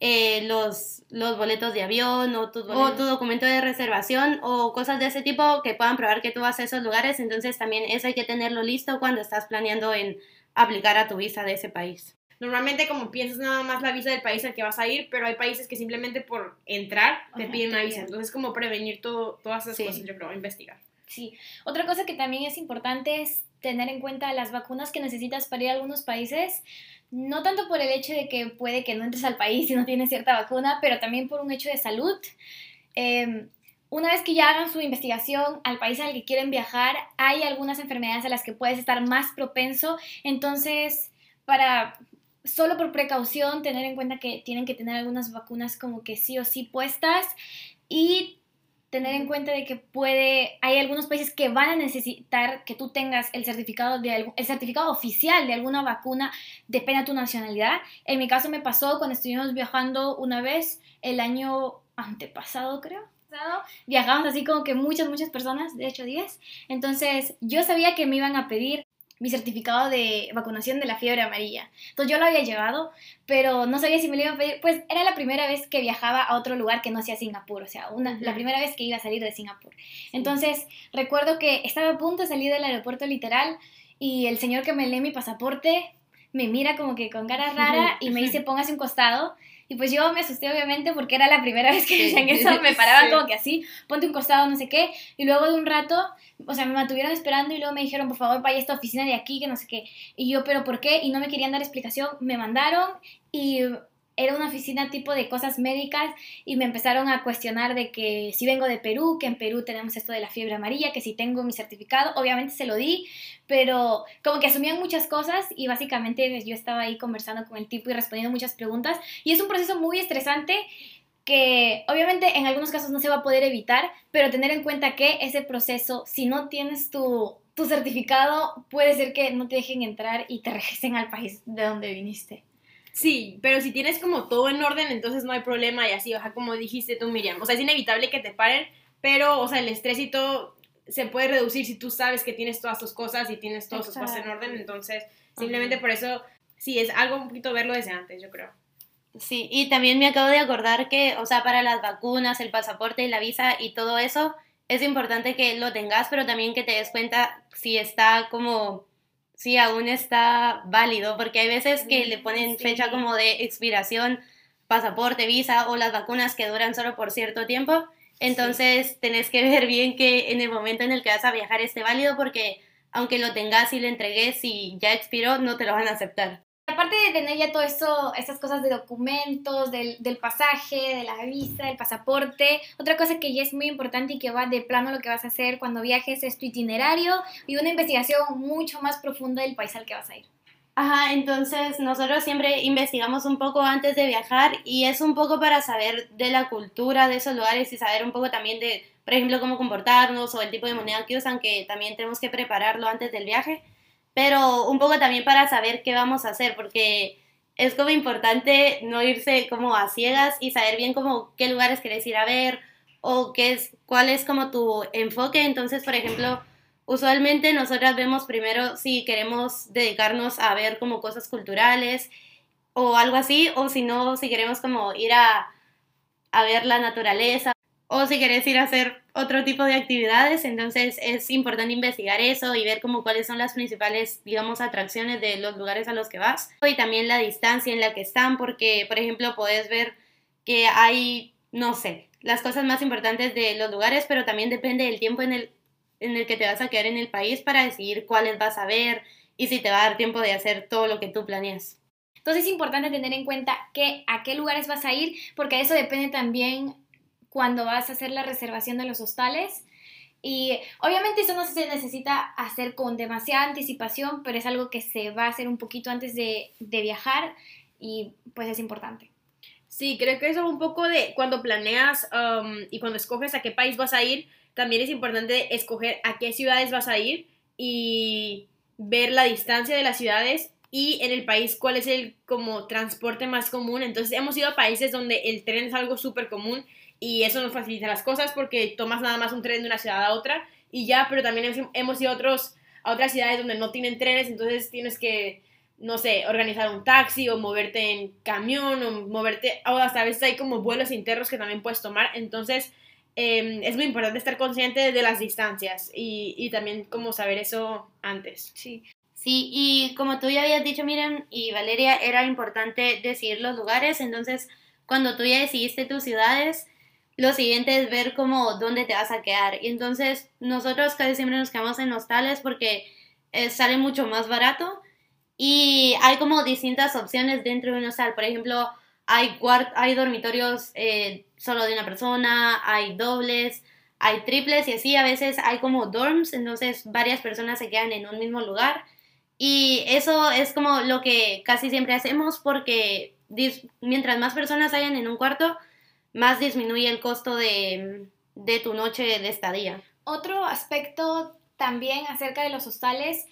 eh, 0.00 0.44
los, 0.46 1.02
los 1.10 1.36
boletos 1.36 1.74
de 1.74 1.82
avión 1.82 2.34
o 2.34 2.50
tu, 2.50 2.62
tu 2.62 3.04
documento 3.04 3.44
de 3.44 3.60
reservación 3.60 4.40
o 4.42 4.72
cosas 4.72 4.98
de 5.00 5.04
ese 5.04 5.20
tipo 5.20 5.60
que 5.62 5.74
puedan 5.74 5.98
probar 5.98 6.22
que 6.22 6.30
tú 6.30 6.40
vas 6.40 6.60
a 6.60 6.62
esos 6.62 6.82
lugares. 6.82 7.20
Entonces 7.20 7.58
también 7.58 7.84
eso 7.90 8.06
hay 8.06 8.14
que 8.14 8.24
tenerlo 8.24 8.62
listo 8.62 8.98
cuando 8.98 9.20
estás 9.20 9.48
planeando 9.48 9.92
en 9.92 10.16
aplicar 10.54 10.96
a 10.96 11.08
tu 11.08 11.16
visa 11.16 11.44
de 11.44 11.52
ese 11.52 11.69
país. 11.69 12.16
Normalmente 12.40 12.88
como 12.88 13.10
piensas 13.10 13.36
nada 13.36 13.62
más 13.64 13.82
la 13.82 13.92
visa 13.92 14.08
del 14.08 14.22
país 14.22 14.46
al 14.46 14.54
que 14.54 14.62
vas 14.62 14.78
a 14.78 14.86
ir, 14.88 15.08
pero 15.10 15.26
hay 15.26 15.34
países 15.34 15.69
que 15.69 15.76
simplemente 15.76 16.22
por 16.22 16.56
entrar 16.64 17.19
te 17.36 17.48
piden 17.48 17.72
una 17.72 17.82
visa. 17.82 18.00
Entonces 18.00 18.32
como 18.32 18.54
prevenir 18.54 19.02
todo, 19.02 19.38
todas 19.42 19.66
esas 19.66 19.86
cosas, 19.86 20.04
yo 20.06 20.16
creo, 20.16 20.32
investigar. 20.32 20.78
Sí, 21.12 21.35
otra 21.64 21.85
cosa 21.85 22.06
que 22.06 22.14
también 22.14 22.44
es 22.44 22.56
importante 22.56 23.20
es 23.20 23.44
tener 23.61 23.88
en 23.88 24.00
cuenta 24.00 24.32
las 24.32 24.50
vacunas 24.50 24.93
que 24.93 25.00
necesitas 25.00 25.47
para 25.47 25.62
ir 25.62 25.69
a 25.69 25.73
algunos 25.75 26.03
países 26.03 26.62
no 27.12 27.43
tanto 27.43 27.69
por 27.69 27.81
el 27.81 27.91
hecho 27.91 28.14
de 28.14 28.26
que 28.26 28.47
puede 28.47 28.85
que 28.85 28.94
no 28.94 29.05
entres 29.05 29.23
al 29.23 29.37
país 29.37 29.69
si 29.69 29.75
no 29.75 29.85
tienes 29.85 30.09
cierta 30.09 30.32
vacuna, 30.32 30.79
pero 30.81 30.99
también 30.99 31.29
por 31.29 31.43
un 31.43 31.53
hecho 31.53 31.69
de 31.69 31.76
salud. 31.76 32.17
Em, 32.94 33.50
una 33.91 34.11
vez 34.11 34.23
que 34.23 34.32
ya 34.32 34.49
hagan 34.49 34.73
su 34.73 34.81
investigación 34.81 35.61
al 35.62 35.79
país 35.79 36.00
al 36.00 36.14
que 36.14 36.25
quieren 36.25 36.50
viajar, 36.50 36.97
hay 37.19 37.43
algunas 37.43 37.79
enfermedades 37.79 38.25
a 38.25 38.31
las 38.31 38.43
que 38.43 38.55
puedes 38.55 38.79
estar 38.79 39.06
más 39.06 39.32
propenso, 39.37 39.99
entonces 40.25 41.12
para 41.44 41.99
solo 42.44 42.79
por 42.79 42.93
precaución 42.93 43.62
tener 43.62 43.85
en 43.85 43.94
cuenta 43.94 44.19
que 44.19 44.43
tienen 44.43 44.65
que 44.65 44.75
tener 44.75 44.97
algunas 44.97 45.32
vacunas 45.32 45.76
como 45.79 46.03
que 46.03 46.17
sí 46.17 46.38
o 46.38 46.47
sí 46.47 46.65
puestas. 46.65 47.26
Y 47.91 48.42
tener 48.93 49.15
en 49.15 49.27
cuenta 49.27 49.53
de 49.53 49.65
que 49.65 49.77
puede, 49.77 50.59
hay 50.61 50.79
algunos 50.79 51.06
países 51.06 51.33
que 51.33 51.49
van 51.49 51.71
a 51.71 51.77
necesitar 51.77 52.62
que 52.65 52.75
tú 52.75 52.91
tengas 52.91 53.31
el 53.33 53.47
certificado, 53.47 53.99
de, 53.99 54.35
el 54.37 54.44
certificado 54.47 54.93
oficial 54.93 55.47
de 55.47 55.55
alguna 55.55 55.83
vacuna, 55.83 56.31
depende 56.69 57.00
de 57.00 57.06
tu 57.06 57.15
nacionalidad. 57.15 57.79
En 58.05 58.19
mi 58.19 58.29
caso 58.29 58.50
me 58.50 58.61
pasó 58.61 58.99
cuando 58.99 59.15
estuvimos 59.15 59.55
viajando 59.55 60.19
una 60.19 60.43
vez 60.43 60.83
el 61.00 61.21
año 61.21 61.77
antepasado, 61.97 62.83
creo. 62.83 63.09
Viajamos 63.87 64.29
así 64.29 64.44
como 64.44 64.62
que 64.62 64.75
muchas, 64.75 65.09
muchas 65.09 65.31
personas, 65.31 65.75
de 65.75 65.87
hecho 65.87 66.05
10. 66.05 66.39
Entonces 66.69 67.35
yo 67.41 67.62
sabía 67.62 67.94
que 67.94 68.05
me 68.05 68.17
iban 68.17 68.37
a 68.37 68.47
pedir 68.47 68.85
mi 69.22 69.30
certificado 69.30 69.88
de 69.88 70.30
vacunación 70.34 70.80
de 70.80 70.86
la 70.86 70.96
fiebre 70.96 71.22
amarilla. 71.22 71.70
Entonces 71.90 72.10
yo 72.10 72.19
lo 72.19 72.26
había 72.26 72.42
llevado, 72.42 72.90
pero 73.24 73.66
no 73.66 73.78
sabía 73.78 74.00
si 74.00 74.08
me 74.08 74.16
lo 74.16 74.24
iban 74.24 74.34
a 74.34 74.36
pedir. 74.36 74.60
Pues 74.60 74.82
era 74.88 75.04
la 75.04 75.14
primera 75.14 75.46
vez 75.46 75.69
que 75.69 75.80
viajaba 75.80 76.24
a 76.24 76.36
otro 76.36 76.56
lugar 76.56 76.82
que 76.82 76.90
no 76.90 77.02
sea 77.02 77.14
Singapur, 77.14 77.62
o 77.62 77.69
sea, 77.69 77.90
una, 77.90 78.19
la 78.20 78.34
primera 78.34 78.58
vez 78.58 78.74
que 78.74 78.82
iba 78.82 78.96
a 78.96 79.00
salir 79.00 79.22
de 79.22 79.30
Singapur. 79.30 79.72
Entonces 80.12 80.66
recuerdo 80.92 81.38
que 81.38 81.62
estaba 81.64 81.90
a 81.90 81.98
punto 81.98 82.22
de 82.22 82.28
salir 82.28 82.52
del 82.52 82.64
aeropuerto 82.64 83.06
literal 83.06 83.58
y 84.00 84.26
el 84.26 84.38
señor 84.38 84.64
que 84.64 84.72
me 84.72 84.88
lee 84.88 85.00
mi 85.00 85.12
pasaporte 85.12 85.94
me 86.32 86.48
mira 86.48 86.76
como 86.76 86.96
que 86.96 87.08
con 87.08 87.28
cara 87.28 87.52
rara 87.52 87.98
y 88.00 88.10
me 88.10 88.20
dice 88.22 88.40
póngase 88.40 88.72
un 88.72 88.78
costado 88.78 89.36
y 89.72 89.74
pues 89.74 89.90
yo 89.90 90.12
me 90.12 90.20
asusté 90.20 90.50
obviamente 90.52 90.92
porque 90.92 91.14
era 91.14 91.28
la 91.28 91.40
primera 91.40 91.70
vez 91.72 91.86
que 91.86 91.96
decían 91.96 92.28
eso, 92.28 92.60
me 92.60 92.74
paraban 92.76 93.10
como 93.10 93.26
que 93.26 93.32
así, 93.32 93.64
ponte 93.88 94.06
un 94.06 94.12
costado, 94.12 94.46
no 94.46 94.56
sé 94.56 94.69
qué. 94.69 94.90
Y 95.16 95.24
luego 95.24 95.46
de 95.46 95.54
un 95.54 95.64
rato, 95.64 95.96
o 96.44 96.54
sea, 96.54 96.66
me 96.66 96.74
mantuvieron 96.74 97.10
esperando 97.10 97.54
y 97.54 97.58
luego 97.58 97.72
me 97.72 97.80
dijeron, 97.80 98.06
por 98.08 98.19
favor, 98.19 98.42
vaya 98.42 98.56
a 98.56 98.60
esta 98.60 98.74
oficina 98.74 99.06
de 99.06 99.14
aquí, 99.14 99.40
que 99.40 99.46
no 99.46 99.56
sé 99.56 99.66
qué. 99.66 99.84
Y 100.14 100.30
yo, 100.30 100.44
pero 100.44 100.62
¿por 100.62 100.80
qué? 100.80 101.00
Y 101.02 101.10
no 101.10 101.20
me 101.20 101.28
querían 101.28 101.52
dar 101.52 101.62
explicación, 101.62 102.08
me 102.20 102.36
mandaron 102.36 102.90
y 103.30 103.62
era 104.17 104.37
una 104.37 104.49
oficina 104.49 104.91
tipo 104.91 105.14
de 105.14 105.29
cosas 105.29 105.59
médicas 105.59 106.14
y 106.44 106.56
me 106.56 106.64
empezaron 106.64 107.09
a 107.09 107.23
cuestionar 107.23 107.75
de 107.75 107.91
que 107.91 108.32
si 108.35 108.47
vengo 108.47 108.67
de 108.67 108.79
Perú, 108.79 109.19
que 109.19 109.26
en 109.26 109.37
Perú 109.37 109.64
tenemos 109.64 109.97
esto 109.97 110.12
de 110.12 110.20
la 110.20 110.29
fiebre 110.29 110.55
amarilla, 110.55 110.93
que 110.93 111.00
si 111.00 111.14
tengo 111.14 111.43
mi 111.43 111.53
certificado, 111.53 112.12
obviamente 112.17 112.55
se 112.55 112.67
lo 112.67 112.76
di, 112.76 113.09
pero 113.47 114.05
como 114.23 114.41
que 114.41 114.49
asumían 114.49 114.79
muchas 114.79 115.06
cosas 115.06 115.47
y 115.56 115.67
básicamente 115.67 116.43
yo 116.44 116.55
estaba 116.55 116.82
ahí 116.82 116.99
conversando 116.99 117.44
con 117.47 117.56
el 117.56 117.69
tipo 117.69 117.91
y 117.91 117.94
respondiendo 117.94 118.31
muchas 118.31 118.53
preguntas 118.53 118.99
y 119.25 119.32
es 119.32 119.41
un 119.41 119.49
proceso 119.49 119.81
muy 119.81 119.99
estresante 119.99 120.56
que 121.25 121.85
obviamente 121.88 122.37
en 122.37 122.47
algunos 122.47 122.70
casos 122.70 122.91
no 122.91 123.00
se 123.00 123.08
va 123.08 123.17
a 123.17 123.23
poder 123.23 123.44
evitar, 123.44 123.91
pero 124.11 124.31
tener 124.31 124.50
en 124.50 124.62
cuenta 124.62 124.97
que 124.97 125.19
ese 125.20 125.43
proceso, 125.43 126.05
si 126.06 126.26
no 126.26 126.49
tienes 126.49 126.91
tu, 126.91 127.37
tu 127.55 127.67
certificado, 127.67 128.67
puede 128.70 128.94
ser 128.94 129.12
que 129.12 129.31
no 129.31 129.47
te 129.49 129.56
dejen 129.56 129.82
entrar 129.82 130.25
y 130.29 130.43
te 130.43 130.50
regresen 130.50 130.96
al 130.96 131.10
país 131.10 131.43
de 131.46 131.63
donde 131.65 131.93
viniste. 131.93 132.44
Sí, 132.93 133.39
pero 133.41 133.61
si 133.61 133.72
tienes 133.72 133.99
como 133.99 134.29
todo 134.29 134.51
en 134.51 134.63
orden, 134.63 134.89
entonces 134.91 135.25
no 135.25 135.32
hay 135.32 135.41
problema 135.41 135.89
y 135.89 135.93
así, 135.93 136.15
o 136.15 136.20
sea, 136.20 136.34
como 136.34 136.55
dijiste 136.55 136.96
tú, 136.96 137.11
Miriam. 137.11 137.41
O 137.41 137.46
sea, 137.46 137.55
es 137.55 137.61
inevitable 137.61 138.11
que 138.11 138.20
te 138.20 138.32
paren, 138.32 138.69
pero, 139.01 139.41
o 139.41 139.49
sea, 139.49 139.61
el 139.61 139.69
estrés 139.69 139.99
y 139.99 140.11
todo 140.11 140.56
se 140.87 141.06
puede 141.06 141.29
reducir 141.29 141.65
si 141.65 141.77
tú 141.77 141.91
sabes 141.91 142.22
que 142.22 142.34
tienes 142.34 142.61
todas 142.61 142.79
tus 142.79 142.93
cosas 142.93 143.31
y 143.31 143.37
tienes 143.39 143.69
todas 143.69 143.87
tus 143.87 143.96
cosas 143.96 144.17
en 144.19 144.29
orden. 144.29 144.55
Entonces, 144.55 145.05
simplemente 145.39 145.79
por 145.79 145.91
eso, 145.91 146.22
sí, 146.58 146.79
es 146.79 146.91
algo 146.91 147.17
un 147.17 147.29
poquito 147.29 147.53
verlo 147.53 147.72
desde 147.72 147.93
antes, 147.93 148.20
yo 148.22 148.31
creo. 148.31 148.51
Sí, 149.19 149.49
y 149.51 149.69
también 149.69 149.99
me 149.99 150.06
acabo 150.06 150.29
de 150.29 150.39
acordar 150.39 150.89
que, 150.89 151.17
o 151.19 151.27
sea, 151.27 151.43
para 151.43 151.63
las 151.63 151.82
vacunas, 151.82 152.41
el 152.41 152.51
pasaporte 152.51 153.03
y 153.03 153.08
la 153.08 153.20
visa 153.20 153.56
y 153.58 153.75
todo 153.75 153.99
eso, 153.99 154.34
es 154.69 154.82
importante 154.82 155.37
que 155.37 155.58
lo 155.58 155.72
tengas, 155.72 156.08
pero 156.08 156.25
también 156.27 156.55
que 156.55 156.63
te 156.63 156.72
des 156.72 156.91
cuenta 156.91 157.43
si 157.55 157.77
está 157.77 158.29
como 158.31 158.87
sí, 159.34 159.56
aún 159.58 159.89
está 159.89 160.62
válido, 160.67 161.17
porque 161.17 161.41
hay 161.41 161.48
veces 161.48 161.84
que 161.89 162.06
le 162.06 162.19
ponen 162.19 162.58
fecha 162.58 162.91
como 162.91 163.15
de 163.15 163.44
expiración, 163.44 164.20
pasaporte, 164.67 165.27
visa 165.27 165.69
o 165.69 165.77
las 165.77 165.93
vacunas 165.93 166.34
que 166.34 166.48
duran 166.48 166.74
solo 166.74 166.96
por 166.96 167.10
cierto 167.10 167.46
tiempo. 167.46 167.86
Entonces 168.20 168.98
tenés 169.01 169.31
que 169.31 169.43
ver 169.51 169.67
bien 169.67 169.96
que 169.96 170.32
en 170.32 170.41
el 170.41 170.51
momento 170.51 170.84
en 170.84 170.93
el 170.93 171.03
que 171.03 171.10
vas 171.10 171.24
a 171.24 171.32
viajar 171.32 171.60
esté 171.60 171.82
válido 171.82 172.17
porque 172.17 172.60
aunque 172.93 173.19
lo 173.19 173.32
tengas 173.32 173.72
y 173.72 173.81
lo 173.81 173.89
entregues 173.89 174.41
y 174.43 174.79
ya 174.81 174.93
expiró, 174.93 175.39
no 175.39 175.56
te 175.56 175.65
lo 175.65 175.72
van 175.72 175.89
a 175.89 175.93
aceptar 175.93 176.44
aparte 176.72 176.96
de 176.96 177.12
tener 177.12 177.38
ya 177.38 177.52
todo 177.52 177.62
eso, 177.62 178.12
esas 178.17 178.38
cosas 178.38 178.62
de 178.62 178.70
documentos, 178.70 179.70
del, 179.70 179.96
del, 180.00 180.19
pasaje, 180.19 180.96
de 180.96 181.05
la 181.05 181.24
visa, 181.24 181.67
del 181.67 181.76
pasaporte, 181.76 182.60
otra 182.79 182.96
cosa 182.96 183.20
que 183.20 183.32
ya 183.32 183.43
es 183.43 183.55
muy 183.55 183.67
importante 183.67 184.14
y 184.14 184.19
que 184.19 184.31
va 184.31 184.46
de 184.46 184.60
plano 184.60 184.91
lo 184.91 184.98
que 184.98 185.08
vas 185.08 185.24
a 185.24 185.29
hacer 185.29 185.58
cuando 185.58 185.82
viajes 185.82 186.22
es 186.22 186.38
tu 186.38 186.46
itinerario 186.46 187.14
y 187.46 187.56
una 187.56 187.70
investigación 187.70 188.20
mucho 188.36 188.81
más 188.82 188.98
profunda 188.98 189.43
del 189.43 189.55
país 189.55 189.74
al 189.76 189.84
que 189.84 189.94
vas 189.94 190.10
a 190.10 190.17
ir. 190.17 190.26
Ajá, 190.74 191.12
entonces 191.12 191.79
nosotros 191.81 192.24
siempre 192.24 192.62
investigamos 192.62 193.26
un 193.26 193.38
poco 193.38 193.60
antes 193.60 193.94
de 193.94 194.06
viajar 194.06 194.52
y 194.64 194.86
es 194.86 195.02
un 195.02 195.14
poco 195.14 195.38
para 195.38 195.60
saber 195.60 196.08
de 196.17 196.31
la 196.31 196.48
cultura 196.48 197.08
de 197.08 197.17
esos 197.17 197.34
lugares 197.34 197.70
y 197.72 197.76
saber 197.76 198.05
un 198.05 198.12
poco 198.12 198.31
también 198.31 198.58
de, 198.58 198.82
por 199.05 199.12
ejemplo, 199.12 199.38
cómo 199.38 199.58
comportarnos 199.58 200.34
o 200.34 200.41
el 200.41 200.50
tipo 200.50 200.67
de 200.67 200.72
moneda 200.72 201.05
que 201.05 201.19
usan, 201.19 201.41
que 201.41 201.67
también 201.69 201.94
tenemos 201.96 202.20
que 202.20 202.31
prepararlo 202.31 202.88
antes 202.88 203.12
del 203.12 203.26
viaje 203.26 203.62
pero 204.14 204.69
un 204.69 204.78
poco 204.78 204.98
también 204.98 205.24
para 205.24 205.48
saber 205.48 205.82
qué 205.82 205.94
vamos 205.94 206.24
a 206.24 206.31
hacer, 206.31 206.54
porque 206.56 207.22
es 207.56 207.74
como 207.74 207.90
importante 207.90 208.81
no 208.82 209.02
irse 209.02 209.46
como 209.48 209.76
a 209.76 209.88
ciegas 209.88 210.36
y 210.40 210.50
saber 210.50 210.76
bien 210.76 210.94
como 210.94 211.34
qué 211.36 211.48
lugares 211.48 211.81
querés 211.81 212.06
ir 212.06 212.16
a 212.16 212.24
ver 212.24 212.60
o 213.00 213.32
qué 213.32 213.52
es, 213.52 213.76
cuál 213.86 214.08
es 214.08 214.24
como 214.24 214.50
tu 214.50 214.84
enfoque. 214.92 215.44
Entonces, 215.44 215.84
por 215.84 215.94
ejemplo, 215.94 216.42
usualmente 216.86 217.52
nosotras 217.52 217.96
vemos 217.96 218.24
primero 218.24 218.76
si 218.76 219.04
queremos 219.04 219.72
dedicarnos 219.72 220.38
a 220.38 220.54
ver 220.54 220.78
como 220.78 221.00
cosas 221.00 221.28
culturales 221.28 222.10
o 222.74 222.96
algo 222.96 223.16
así, 223.16 223.50
o 223.54 223.69
si 223.69 223.82
no, 223.82 224.16
si 224.16 224.28
queremos 224.31 224.60
como 224.60 224.94
ir 224.94 225.12
a, 225.12 225.48
a 226.32 226.42
ver 226.44 226.64
la 226.64 226.78
naturaleza 226.78 227.52
o 227.94 228.06
si 228.06 228.17
quieres 228.17 228.46
ir 228.46 228.56
a 228.56 228.63
hacer 228.63 229.03
otro 229.13 229.44
tipo 229.44 229.65
de 229.65 229.75
actividades, 229.75 230.46
entonces 230.46 230.99
es 231.03 231.29
importante 231.29 231.75
investigar 231.75 232.22
eso 232.22 232.55
y 232.55 232.65
ver 232.65 232.81
como 232.81 233.03
cuáles 233.03 233.27
son 233.27 233.37
las 233.37 233.53
principales, 233.53 234.25
digamos, 234.25 234.63
atracciones 234.63 235.20
de 235.20 235.37
los 235.37 235.58
lugares 235.58 235.89
a 235.89 235.93
los 235.93 236.08
que 236.08 236.19
vas 236.19 236.49
y 236.67 236.75
también 236.75 237.06
la 237.06 237.19
distancia 237.19 237.70
en 237.70 237.81
la 237.81 237.93
que 237.93 238.01
están, 238.01 238.39
porque, 238.39 238.87
por 238.89 238.99
ejemplo, 238.99 239.34
puedes 239.37 239.69
ver 239.69 239.93
que 240.46 240.67
hay, 240.69 241.34
no 241.51 241.75
sé, 241.75 242.08
las 242.22 242.41
cosas 242.41 242.65
más 242.65 242.81
importantes 242.81 243.34
de 243.34 243.56
los 243.56 243.70
lugares, 243.70 244.06
pero 244.08 244.25
también 244.25 244.49
depende 244.49 244.84
del 244.84 244.99
tiempo 244.99 245.20
en 245.20 245.34
el, 245.34 245.51
en 246.01 246.17
el 246.17 246.25
que 246.25 246.39
te 246.39 246.46
vas 246.46 246.63
a 246.63 246.69
quedar 246.69 246.87
en 246.87 246.96
el 246.96 247.08
país 247.08 247.43
para 247.43 247.63
decidir 247.63 248.06
cuáles 248.06 248.39
vas 248.39 248.56
a 248.56 248.65
ver 248.65 249.03
y 249.37 249.49
si 249.49 249.61
te 249.61 249.70
va 249.70 249.82
a 249.82 249.89
dar 249.89 249.99
tiempo 249.99 250.19
de 250.20 250.32
hacer 250.32 250.67
todo 250.67 250.87
lo 250.87 250.99
que 250.99 251.08
tú 251.08 251.27
planeas. 251.27 251.79
Entonces 252.17 252.44
es 252.44 252.51
importante 252.51 252.89
tener 252.89 253.13
en 253.13 253.27
cuenta 253.27 253.58
que, 253.75 254.05
a 254.06 254.22
qué 254.22 254.34
lugares 254.34 254.67
vas 254.67 254.87
a 254.87 254.94
ir, 254.94 255.15
porque 255.37 255.61
eso 255.61 255.75
depende 255.75 256.08
también 256.08 256.81
cuando 257.32 257.65
vas 257.65 257.89
a 257.89 257.94
hacer 257.94 258.10
la 258.10 258.24
reservación 258.24 258.77
de 258.77 258.84
los 258.84 259.01
hostales. 259.01 259.65
Y 260.20 260.58
obviamente 260.81 261.22
eso 261.22 261.34
no 261.34 261.46
se 261.46 261.67
necesita 261.67 262.20
hacer 262.20 262.74
con 262.74 262.98
demasiada 262.98 263.44
anticipación, 263.44 264.22
pero 264.22 264.36
es 264.36 264.44
algo 264.44 264.69
que 264.69 264.82
se 264.82 265.10
va 265.10 265.24
a 265.24 265.29
hacer 265.31 265.48
un 265.48 265.56
poquito 265.56 265.91
antes 265.91 266.15
de, 266.15 266.53
viajar 266.60 267.34
y 267.81 268.12
pues 268.34 268.48
es 268.48 268.58
importante. 268.58 269.10
Sí, 269.67 269.96
creo 269.98 270.19
que 270.19 270.29
eso 270.29 270.46
un 270.46 270.58
poco 270.58 270.86
de 270.86 271.15
cuando 271.17 271.41
planeas 271.41 272.06
um, 272.12 272.58
y 272.70 272.79
cuando 272.79 272.98
escoges 272.98 273.34
a 273.34 273.41
qué 273.41 273.51
país 273.51 273.79
vas 273.79 273.94
a 273.94 274.05
ir, 274.05 274.29
también 274.53 274.82
es 274.82 274.91
importante 274.91 275.55
escoger 275.55 276.01
a 276.05 276.19
qué 276.19 276.34
ciudades 276.34 276.70
vas 276.70 276.86
a 276.86 276.98
ir 276.98 277.29
y 277.56 278.48
ver 278.77 279.10
la 279.10 279.24
distancia 279.24 279.74
de 279.74 279.82
las 279.82 279.96
ciudades 279.96 280.51
y 280.70 281.01
en 281.03 281.10
el 281.10 281.24
país 281.24 281.56
cuál 281.56 281.77
es 281.77 281.86
el 281.86 282.15
como 282.27 282.67
transporte 282.67 283.27
más 283.27 283.48
común. 283.48 283.82
Entonces 283.82 284.12
hemos 284.12 284.36
ido 284.36 284.51
a 284.51 284.55
países 284.55 284.93
donde 284.93 285.22
el 285.24 285.44
tren 285.44 285.65
es 285.65 285.74
algo 285.74 285.96
súper 285.96 286.29
común 286.29 286.67
y 287.03 287.25
eso 287.25 287.43
nos 287.43 287.53
facilita 287.53 287.89
las 287.89 288.05
cosas 288.05 288.31
porque 288.31 288.75
tomas 288.79 289.01
nada 289.01 289.17
más 289.17 289.32
un 289.32 289.43
tren 289.43 289.63
de 289.63 289.67
una 289.67 289.77
ciudad 289.77 290.05
a 290.05 290.13
otra 290.13 290.49
y 290.71 290.87
ya, 290.87 291.09
pero 291.11 291.21
también 291.21 291.69
hemos 291.75 292.01
ido 292.01 292.13
a, 292.13 292.15
otros, 292.15 292.55
a 292.85 292.93
otras 292.93 293.11
ciudades 293.11 293.39
donde 293.39 293.56
no 293.56 293.73
tienen 293.73 293.99
trenes, 293.99 294.29
entonces 294.29 294.71
tienes 294.71 295.01
que, 295.01 295.43
no 295.79 295.99
sé, 295.99 296.29
organizar 296.29 296.71
un 296.71 296.85
taxi 296.85 297.29
o 297.29 297.39
moverte 297.39 297.91
en 297.91 298.13
camión 298.23 298.81
o 298.85 299.09
moverte, 299.09 299.63
o 299.67 299.79
hasta 299.79 300.03
a 300.03 300.05
veces 300.05 300.23
hay 300.23 300.37
como 300.37 300.61
vuelos 300.61 300.93
internos 300.93 301.29
que 301.29 301.39
también 301.39 301.61
puedes 301.61 301.82
tomar, 301.82 302.11
entonces 302.15 302.73
em, 303.17 303.65
es 303.65 303.75
muy 303.75 303.87
importante 303.87 304.19
estar 304.19 304.39
consciente 304.39 304.93
de 304.93 305.03
las 305.03 305.19
distancias 305.19 305.91
y, 305.93 306.37
y 306.39 306.51
también 306.51 306.85
como 306.85 307.13
saber 307.13 307.37
eso 307.39 307.91
antes. 308.01 308.53
Sí. 308.55 308.85
Sí, 309.15 309.51
y 309.53 309.94
como 309.97 310.21
tú 310.21 310.31
ya 310.31 310.43
habías 310.43 310.63
dicho, 310.63 310.85
Miriam 310.85 311.25
y 311.31 311.51
Valeria, 311.51 311.97
era 311.97 312.25
importante 312.27 313.01
decidir 313.03 313.41
los 313.41 313.56
lugares, 313.56 314.01
entonces 314.01 314.49
cuando 314.87 315.17
tú 315.17 315.25
ya 315.25 315.41
decidiste 315.41 315.85
tus 315.85 316.05
ciudades, 316.05 316.69
lo 317.16 317.32
siguiente 317.32 317.78
es 317.78 317.90
ver 317.90 318.14
cómo 318.14 318.58
dónde 318.58 318.84
te 318.84 318.94
vas 318.94 319.10
a 319.10 319.22
quedar. 319.22 319.62
Y 319.62 319.69
entonces 319.69 320.31
nosotros 320.40 320.94
casi 320.94 321.14
siempre 321.14 321.38
nos 321.38 321.50
quedamos 321.50 321.78
en 321.78 321.92
hostales 321.92 322.40
porque 322.40 322.86
eh, 323.32 323.50
sale 323.50 323.76
mucho 323.76 324.06
más 324.06 324.28
barato 324.28 324.81
y 325.36 325.94
hay 326.02 326.16
como 326.16 326.44
distintas 326.44 326.96
opciones 326.96 327.44
dentro 327.44 327.72
de 327.72 327.78
un 327.78 327.86
hostal. 327.86 328.14
Por 328.14 328.24
ejemplo, 328.24 328.70
hay, 329.06 329.38
hay 329.74 329.94
dormitorios 329.94 330.70
eh, 330.74 331.26
solo 331.36 331.64
de 331.64 331.74
una 331.74 331.84
persona, 331.84 332.60
hay 332.64 332.96
dobles, 332.96 333.62
hay 333.98 334.20
triples 334.24 334.69
y 334.69 334.74
así 334.74 334.96
a 334.96 335.02
veces 335.02 335.38
hay 335.38 335.58
como 335.58 335.86
dorms, 335.86 336.32
entonces 336.32 336.82
varias 336.86 337.20
personas 337.20 337.58
se 337.58 337.70
quedan 337.70 337.92
en 337.92 338.06
un 338.06 338.19
mismo 338.19 338.40
lugar. 338.40 338.84
Y 339.38 339.84
eso 339.88 340.31
es 340.31 340.52
como 340.52 340.81
lo 340.81 341.00
que 341.00 341.42
casi 341.44 341.70
siempre 341.70 341.94
hacemos 341.94 342.38
porque 342.38 343.16
mientras 343.81 344.19
más 344.19 344.34
personas 344.34 344.74
hayan 344.74 344.96
en 344.96 345.08
un 345.08 345.16
cuarto, 345.16 345.56
más 346.12 346.40
disminuye 346.40 346.88
el 346.88 347.00
costo 347.00 347.36
de, 347.36 348.08
tu 348.62 348.74
noche 348.74 349.04
de 349.04 349.28
estadía. 349.28 349.82
Otro 350.04 350.44
aspecto 350.44 351.36
también 351.56 352.04
acerca 352.08 352.42
de 352.42 352.50
los 352.50 352.66
hostales 352.66 353.24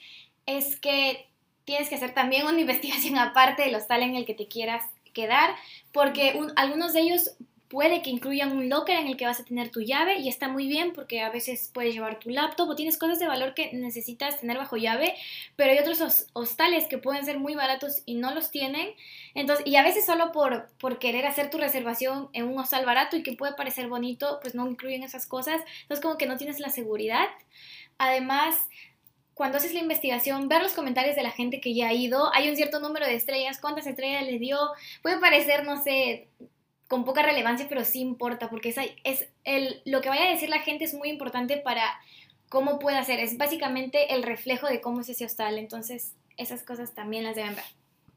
es 0.46 0.76
que 0.76 1.28
tienes 1.64 1.88
que 1.88 1.96
hacer 1.96 2.14
también 2.14 2.46
una 2.46 2.60
investigación 2.60 3.18
aparte 3.18 3.62
del 3.62 3.75
hostal 3.75 4.02
en 4.02 4.16
el 4.16 4.25
que 4.25 4.34
te 4.34 4.49
quieras 4.49 4.84
quedar, 5.12 5.54
porque 5.92 6.38
algunos 6.56 6.92
de 6.92 7.00
ellos 7.00 7.32
puede 7.71 8.03
que 8.03 8.11
incluyan 8.11 8.50
un 8.50 8.69
locker 8.69 8.99
en 8.99 9.07
el 9.07 9.17
que 9.17 9.27
vas 9.27 9.39
a 9.39 9.45
tener 9.45 9.71
tu 9.71 9.81
llave 9.81 10.19
y 10.19 10.29
está 10.29 10.49
muy 10.49 10.67
bien 10.67 10.93
porque 10.93 11.21
a 11.21 11.31
veces 11.31 11.71
puedes 11.73 11.95
llevar 11.95 12.19
tu 12.19 12.29
laptop 12.29 12.69
o 12.69 12.75
tienes 12.75 12.99
cosas 12.99 13.21
de 13.21 13.29
valor 13.29 13.55
que 13.55 13.73
necesitas 13.73 14.41
tener 14.41 14.59
bajo 14.59 14.77
llave, 14.77 15.15
pero 15.55 15.71
hay 15.71 15.79
otros 15.79 16.27
hostales 16.33 16.89
que 16.89 16.99
pueden 16.99 17.25
ser 17.25 17.39
muy 17.39 17.55
baratos 17.55 18.03
y 18.07 18.15
no 18.15 18.35
los 18.35 18.50
tienen. 18.50 18.91
Entonces, 19.35 19.65
y 19.69 19.77
a 19.77 19.85
veces 19.85 20.05
solo 20.05 20.33
por, 20.33 20.69
por 20.81 20.99
querer 20.99 21.27
hacer 21.27 21.49
tu 21.49 21.59
reservación 21.59 22.29
en 22.33 22.49
un 22.49 22.59
hostal 22.59 22.85
barato 22.85 23.17
y 23.17 23.23
que 23.23 23.35
puede 23.35 23.55
parecer 23.55 23.89
bonito, 23.89 24.41
pues 24.43 24.57
no 24.57 24.67
incluyen 24.67 25.05
esas 25.05 25.27
cosas. 25.27 25.62
Entonces 25.83 26.03
como 26.03 26.19
que 26.19 26.27
no 26.27 26.37
tienes 26.37 26.59
la 26.59 26.71
seguridad. 26.71 27.29
Además, 27.99 28.57
cuando 29.35 29.59
haces 29.59 29.75
la 29.75 29.81
investigación, 29.81 30.49
ver 30.49 30.61
los 30.61 30.73
comentarios 30.73 31.15
de 31.15 31.23
la 31.23 31.31
gente 31.31 31.61
que 31.61 31.73
ya 31.73 31.89
ha 31.89 31.93
ido, 31.93 32.35
hay 32.35 32.49
un 32.49 32.57
cierto 32.57 32.81
número 32.81 33.07
de 33.07 33.15
estrellas, 33.15 33.61
cuántas 33.61 33.87
estrellas 33.87 34.27
le 34.27 34.41
dio, 34.41 34.59
puede 35.03 35.21
parecer, 35.21 35.65
no 35.65 35.81
sé, 35.81 36.29
con 36.90 37.04
poca 37.04 37.23
relevancia, 37.23 37.66
pero 37.68 37.85
sí 37.85 38.00
importa, 38.00 38.50
porque 38.50 38.70
es, 38.70 38.76
es 39.04 39.28
el, 39.44 39.80
lo 39.85 40.00
que 40.00 40.09
vaya 40.09 40.25
a 40.25 40.32
decir 40.32 40.49
la 40.49 40.59
gente 40.59 40.85
es 40.85 40.92
muy 40.92 41.09
importante 41.09 41.56
para 41.56 41.85
cómo 42.49 42.80
puede 42.80 42.99
hacer. 42.99 43.20
Es 43.20 43.38
básicamente 43.38 44.12
el 44.12 44.25
reflejo 44.25 44.66
de 44.66 44.80
cómo 44.80 45.02
es 45.02 45.09
ese 45.09 45.25
hostal. 45.25 45.56
Entonces, 45.56 46.14
esas 46.37 46.64
cosas 46.64 46.92
también 46.92 47.23
las 47.23 47.37
deben 47.37 47.54
ver. 47.54 47.64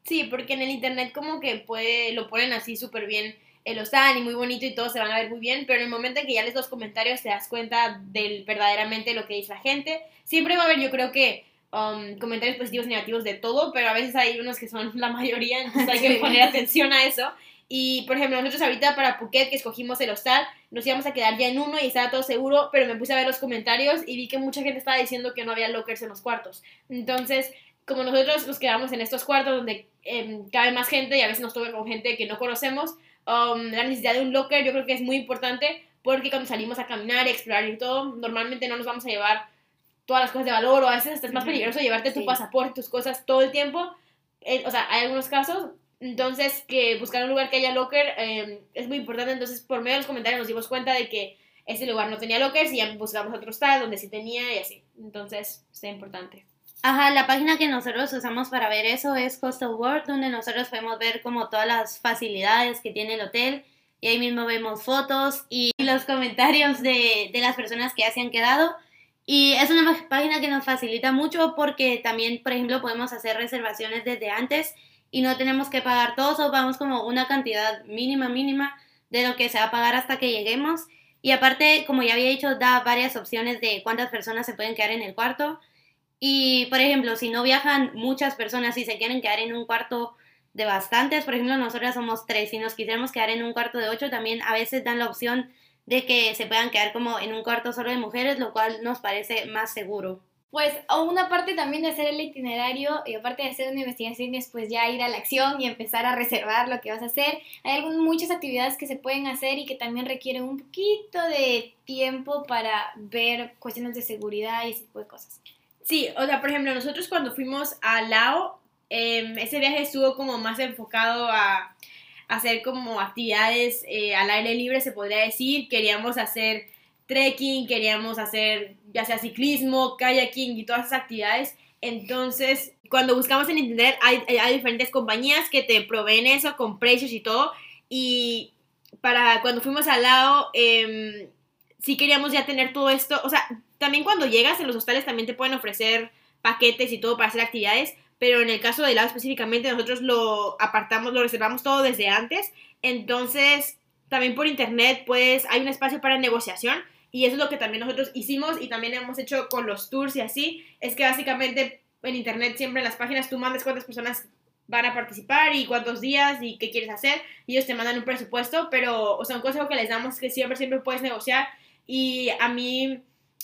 Sí, 0.02 0.24
porque 0.24 0.54
en 0.54 0.62
el 0.62 0.70
internet 0.70 1.12
como 1.14 1.38
que 1.38 1.54
puede, 1.58 2.10
lo 2.14 2.26
ponen 2.26 2.52
así 2.52 2.76
súper 2.76 3.06
bien 3.06 3.36
el 3.64 3.78
hostal 3.78 4.18
y 4.18 4.22
muy 4.22 4.34
bonito 4.34 4.66
y 4.66 4.74
todos 4.74 4.92
se 4.92 4.98
van 4.98 5.12
a 5.12 5.20
ver 5.20 5.30
muy 5.30 5.38
bien, 5.38 5.66
pero 5.68 5.78
en 5.78 5.84
el 5.84 5.90
momento 5.90 6.18
en 6.18 6.26
que 6.26 6.34
ya 6.34 6.42
lees 6.42 6.56
los 6.56 6.66
comentarios 6.66 7.22
te 7.22 7.28
das 7.28 7.46
cuenta 7.46 8.02
del 8.06 8.42
verdaderamente 8.42 9.14
lo 9.14 9.24
que 9.28 9.34
dice 9.34 9.54
la 9.54 9.60
gente. 9.60 10.02
Siempre 10.24 10.56
va 10.56 10.64
a 10.64 10.66
haber, 10.66 10.80
yo 10.80 10.90
creo 10.90 11.12
que 11.12 11.44
um, 11.72 12.18
comentarios 12.18 12.56
positivos 12.56 12.86
y 12.86 12.90
negativos 12.90 13.22
de 13.22 13.34
todo, 13.34 13.72
pero 13.72 13.88
a 13.90 13.92
veces 13.92 14.16
hay 14.16 14.40
unos 14.40 14.58
que 14.58 14.66
son 14.66 14.90
la 14.96 15.10
mayoría, 15.10 15.62
entonces 15.62 15.88
hay 15.88 16.00
que 16.00 16.14
poner 16.20 16.42
atención 16.42 16.92
a 16.92 17.04
eso. 17.04 17.30
Y, 17.76 18.02
por 18.02 18.16
ejemplo, 18.16 18.40
nosotros 18.40 18.62
ahorita 18.62 18.94
para 18.94 19.18
Phuket, 19.18 19.50
que 19.50 19.56
escogimos 19.56 20.00
el 20.00 20.10
hostal, 20.10 20.46
nos 20.70 20.86
íbamos 20.86 21.06
a 21.06 21.12
quedar 21.12 21.36
ya 21.36 21.48
en 21.48 21.58
uno 21.58 21.76
y 21.82 21.86
estaba 21.86 22.08
todo 22.08 22.22
seguro, 22.22 22.68
pero 22.70 22.86
me 22.86 22.94
puse 22.94 23.12
a 23.12 23.16
ver 23.16 23.26
los 23.26 23.38
comentarios 23.38 24.02
y 24.06 24.14
vi 24.14 24.28
que 24.28 24.38
mucha 24.38 24.62
gente 24.62 24.78
estaba 24.78 24.96
diciendo 24.96 25.34
que 25.34 25.44
no 25.44 25.50
había 25.50 25.68
lockers 25.70 26.02
en 26.02 26.10
los 26.10 26.20
cuartos. 26.20 26.62
Entonces, 26.88 27.50
como 27.84 28.04
nosotros 28.04 28.46
nos 28.46 28.60
quedamos 28.60 28.92
en 28.92 29.00
estos 29.00 29.24
cuartos 29.24 29.56
donde 29.56 29.88
eh, 30.04 30.42
cabe 30.52 30.70
más 30.70 30.86
gente 30.86 31.18
y 31.18 31.22
a 31.22 31.26
veces 31.26 31.42
nos 31.42 31.52
toca 31.52 31.72
con 31.72 31.84
gente 31.88 32.16
que 32.16 32.26
no 32.26 32.38
conocemos, 32.38 32.92
um, 33.26 33.60
la 33.72 33.82
necesidad 33.82 34.14
de 34.14 34.20
un 34.20 34.32
locker 34.32 34.64
yo 34.64 34.70
creo 34.70 34.86
que 34.86 34.92
es 34.92 35.00
muy 35.00 35.16
importante 35.16 35.84
porque 36.04 36.30
cuando 36.30 36.46
salimos 36.46 36.78
a 36.78 36.86
caminar 36.86 37.26
y 37.26 37.30
explorar 37.30 37.68
y 37.68 37.76
todo, 37.76 38.14
normalmente 38.14 38.68
no 38.68 38.76
nos 38.76 38.86
vamos 38.86 39.04
a 39.04 39.08
llevar 39.08 39.48
todas 40.06 40.22
las 40.22 40.30
cosas 40.30 40.44
de 40.44 40.52
valor 40.52 40.84
o 40.84 40.88
a 40.88 40.94
veces 40.94 41.24
es 41.24 41.32
más 41.32 41.44
peligroso 41.44 41.80
llevarte 41.80 42.12
tu 42.12 42.24
pasaporte, 42.24 42.74
tus 42.82 42.88
cosas 42.88 43.26
todo 43.26 43.42
el 43.42 43.50
tiempo. 43.50 43.96
Eh, 44.42 44.62
o 44.64 44.70
sea, 44.70 44.86
hay 44.92 45.06
algunos 45.06 45.26
casos 45.26 45.70
entonces, 46.00 46.64
que 46.66 46.98
buscar 46.98 47.24
un 47.24 47.30
lugar 47.30 47.50
que 47.50 47.56
haya 47.56 47.72
locker 47.72 48.06
em, 48.18 48.58
es 48.74 48.88
muy 48.88 48.98
importante. 48.98 49.32
Entonces, 49.32 49.60
por 49.60 49.80
medio 49.80 49.92
de 49.94 49.98
los 49.98 50.06
comentarios 50.06 50.38
nos 50.38 50.48
dimos 50.48 50.68
cuenta 50.68 50.92
de 50.92 51.08
que 51.08 51.38
ese 51.66 51.86
lugar 51.86 52.10
no 52.10 52.18
tenía 52.18 52.38
lockers 52.38 52.72
y 52.72 52.78
ya 52.78 52.94
buscamos 52.94 53.34
otro 53.34 53.52
tal 53.52 53.80
donde 53.80 53.96
sí 53.96 54.08
tenía 54.08 54.54
y 54.54 54.58
así. 54.58 54.84
Entonces, 54.98 55.64
es 55.72 55.84
importante. 55.84 56.46
Ajá, 56.82 57.10
la 57.10 57.26
página 57.26 57.56
que 57.56 57.68
nosotros 57.68 58.12
usamos 58.12 58.50
para 58.50 58.68
ver 58.68 58.84
eso 58.84 59.14
es 59.16 59.38
Coastal 59.38 59.74
World, 59.74 60.06
donde 60.06 60.28
nosotros 60.28 60.68
podemos 60.68 60.98
ver 60.98 61.22
como 61.22 61.48
todas 61.48 61.66
las 61.66 61.98
facilidades 61.98 62.80
que 62.80 62.90
tiene 62.90 63.14
el 63.14 63.22
hotel 63.22 63.64
y 64.02 64.08
ahí 64.08 64.18
mismo 64.18 64.44
vemos 64.44 64.82
fotos 64.82 65.46
y 65.48 65.70
los 65.82 66.04
comentarios 66.04 66.82
de, 66.82 67.30
de 67.32 67.40
las 67.40 67.56
personas 67.56 67.94
que 67.94 68.02
ya 68.02 68.10
se 68.10 68.20
han 68.20 68.30
quedado. 68.30 68.76
Y 69.24 69.54
es 69.54 69.70
una 69.70 70.06
página 70.10 70.40
que 70.40 70.48
nos 70.48 70.66
facilita 70.66 71.10
mucho 71.10 71.54
porque 71.56 72.02
también, 72.04 72.42
por 72.42 72.52
ejemplo, 72.52 72.82
podemos 72.82 73.14
hacer 73.14 73.38
reservaciones 73.38 74.04
desde 74.04 74.28
antes 74.28 74.74
y 75.14 75.22
no 75.22 75.36
tenemos 75.36 75.68
que 75.68 75.80
pagar 75.80 76.16
todos 76.16 76.40
o 76.40 76.50
vamos 76.50 76.76
como 76.76 77.06
una 77.06 77.28
cantidad 77.28 77.84
mínima, 77.84 78.28
mínima 78.28 78.76
de 79.10 79.24
lo 79.24 79.36
que 79.36 79.48
se 79.48 79.58
va 79.58 79.66
a 79.66 79.70
pagar 79.70 79.94
hasta 79.94 80.18
que 80.18 80.32
lleguemos. 80.32 80.88
Y 81.22 81.30
aparte, 81.30 81.84
como 81.86 82.02
ya 82.02 82.14
había 82.14 82.30
dicho, 82.30 82.56
da 82.56 82.80
varias 82.80 83.14
opciones 83.14 83.60
de 83.60 83.82
cuántas 83.84 84.10
personas 84.10 84.44
se 84.44 84.54
pueden 84.54 84.74
quedar 84.74 84.90
en 84.90 85.02
el 85.02 85.14
cuarto. 85.14 85.60
Y, 86.18 86.66
por 86.66 86.80
ejemplo, 86.80 87.14
si 87.14 87.30
no 87.30 87.44
viajan 87.44 87.92
muchas 87.94 88.34
personas 88.34 88.76
y 88.76 88.84
se 88.84 88.98
quieren 88.98 89.20
quedar 89.20 89.38
en 89.38 89.54
un 89.54 89.66
cuarto 89.66 90.16
de 90.52 90.64
bastantes, 90.64 91.24
por 91.24 91.34
ejemplo, 91.34 91.56
nosotras 91.58 91.94
somos 91.94 92.26
tres, 92.26 92.50
si 92.50 92.58
nos 92.58 92.74
quisiéramos 92.74 93.12
quedar 93.12 93.30
en 93.30 93.44
un 93.44 93.52
cuarto 93.52 93.78
de 93.78 93.90
ocho, 93.90 94.10
también 94.10 94.42
a 94.42 94.52
veces 94.52 94.82
dan 94.82 94.98
la 94.98 95.06
opción 95.06 95.52
de 95.86 96.06
que 96.06 96.34
se 96.34 96.46
puedan 96.46 96.70
quedar 96.70 96.92
como 96.92 97.20
en 97.20 97.32
un 97.34 97.44
cuarto 97.44 97.72
solo 97.72 97.90
de 97.90 97.98
mujeres, 97.98 98.40
lo 98.40 98.52
cual 98.52 98.78
nos 98.82 98.98
parece 98.98 99.46
más 99.46 99.72
seguro. 99.72 100.24
Pues 100.54 100.72
una 101.02 101.28
parte 101.28 101.54
también 101.54 101.82
de 101.82 101.88
hacer 101.88 102.06
el 102.06 102.20
itinerario 102.20 103.02
y 103.04 103.16
aparte 103.16 103.42
de 103.42 103.48
hacer 103.48 103.72
una 103.72 103.80
investigación 103.80 104.36
es 104.36 104.46
pues 104.50 104.68
ya 104.70 104.88
ir 104.88 105.02
a 105.02 105.08
la 105.08 105.16
acción 105.16 105.60
y 105.60 105.66
empezar 105.66 106.06
a 106.06 106.14
reservar 106.14 106.68
lo 106.68 106.80
que 106.80 106.92
vas 106.92 107.02
a 107.02 107.06
hacer. 107.06 107.42
Hay 107.64 107.82
muchas 107.82 108.30
actividades 108.30 108.76
que 108.76 108.86
se 108.86 108.94
pueden 108.94 109.26
hacer 109.26 109.58
y 109.58 109.66
que 109.66 109.74
también 109.74 110.06
requieren 110.06 110.44
un 110.44 110.60
poquito 110.60 111.20
de 111.28 111.74
tiempo 111.84 112.44
para 112.44 112.92
ver 112.94 113.54
cuestiones 113.58 113.96
de 113.96 114.02
seguridad 114.02 114.64
y 114.64 114.70
ese 114.70 114.82
tipo 114.82 115.00
de 115.00 115.08
cosas. 115.08 115.40
Sí, 115.82 116.10
o 116.16 116.24
sea, 116.24 116.40
por 116.40 116.50
ejemplo, 116.50 116.72
nosotros 116.72 117.08
cuando 117.08 117.34
fuimos 117.34 117.74
a 117.82 118.02
Lao, 118.02 118.60
em, 118.90 119.36
ese 119.38 119.58
viaje 119.58 119.82
estuvo 119.82 120.14
como 120.14 120.38
más 120.38 120.60
enfocado 120.60 121.26
a 121.32 121.74
hacer 122.28 122.62
como 122.62 123.00
actividades 123.00 123.84
eh, 123.88 124.14
al 124.14 124.30
aire 124.30 124.54
libre, 124.54 124.80
se 124.80 124.92
podría 124.92 125.18
decir. 125.18 125.68
Queríamos 125.68 126.16
hacer 126.16 126.68
trekking, 127.06 127.66
queríamos 127.66 128.20
hacer 128.20 128.76
ya 128.94 129.04
sea 129.04 129.18
ciclismo, 129.18 129.96
kayaking 129.98 130.56
y 130.56 130.64
todas 130.64 130.86
esas 130.86 131.00
actividades. 131.02 131.56
Entonces, 131.80 132.72
cuando 132.88 133.16
buscamos 133.16 133.48
en 133.48 133.58
internet, 133.58 133.98
hay, 134.00 134.54
diferentes 134.54 134.88
compañías 134.88 135.50
que 135.50 135.62
te 135.62 135.82
proveen 135.82 136.26
eso 136.26 136.56
con 136.56 136.78
precios 136.78 137.12
y 137.12 137.20
todo. 137.20 137.52
Y 137.88 138.54
para 139.00 139.42
cuando 139.42 139.60
fuimos 139.60 139.88
al 139.88 140.02
lado, 140.02 140.48
em, 140.54 141.28
sí 141.82 141.96
queríamos 141.96 142.32
ya 142.32 142.46
tener 142.46 142.72
todo 142.72 142.88
esto. 142.88 143.20
O 143.24 143.28
sea, 143.28 143.46
también 143.78 144.04
cuando 144.04 144.26
llegas 144.26 144.60
en 144.60 144.66
los 144.66 144.76
hostales 144.76 145.04
también 145.04 145.26
te 145.26 145.34
pueden 145.34 145.54
ofrecer 145.54 146.10
paquetes 146.40 146.92
y 146.92 146.98
todo 146.98 147.16
para 147.16 147.28
hacer 147.28 147.40
actividades. 147.40 147.94
Pero 148.18 148.40
en 148.40 148.48
el 148.48 148.60
caso 148.60 148.82
del 148.82 148.94
lado 148.94 149.08
específicamente, 149.08 149.70
nosotros 149.70 150.00
lo 150.00 150.56
apartamos, 150.60 151.12
lo 151.12 151.22
reservamos 151.22 151.62
todo 151.62 151.82
desde 151.82 152.08
antes. 152.08 152.52
Entonces, 152.80 153.76
también 154.08 154.34
por 154.34 154.46
internet, 154.46 155.02
pues 155.04 155.46
hay 155.50 155.60
un 155.60 155.68
espacio 155.68 156.00
para 156.00 156.16
negociación. 156.16 156.78
Y 157.14 157.26
eso 157.26 157.34
es 157.34 157.38
lo 157.38 157.48
que 157.48 157.58
también 157.58 157.78
nosotros 157.78 158.10
hicimos 158.12 158.60
y 158.60 158.66
también 158.66 158.92
hemos 158.92 159.20
hecho 159.20 159.48
con 159.48 159.68
los 159.68 159.88
tours 159.88 160.16
y 160.16 160.20
así. 160.20 160.66
Es 160.80 160.96
que 160.96 161.04
básicamente 161.04 161.80
en 162.02 162.16
internet 162.16 162.56
siempre 162.56 162.80
en 162.80 162.84
las 162.84 162.96
páginas 162.96 163.30
tú 163.30 163.38
mandas 163.38 163.62
cuántas 163.62 163.84
personas 163.84 164.26
van 164.66 164.84
a 164.84 164.94
participar 164.94 165.54
y 165.54 165.64
cuántos 165.66 166.00
días 166.00 166.42
y 166.42 166.58
qué 166.58 166.72
quieres 166.72 166.90
hacer. 166.90 167.22
Y 167.46 167.52
ellos 167.52 167.66
te 167.66 167.74
mandan 167.76 167.98
un 167.98 168.04
presupuesto, 168.04 168.66
pero, 168.68 169.16
o 169.16 169.24
sea, 169.24 169.36
un 169.36 169.42
consejo 169.42 169.68
que 169.68 169.76
les 169.76 169.88
damos 169.88 170.14
es 170.14 170.20
que 170.20 170.28
siempre, 170.28 170.56
siempre 170.56 170.80
puedes 170.80 171.02
negociar. 171.02 171.46
Y 171.86 172.30
a 172.40 172.48
mí, 172.48 173.00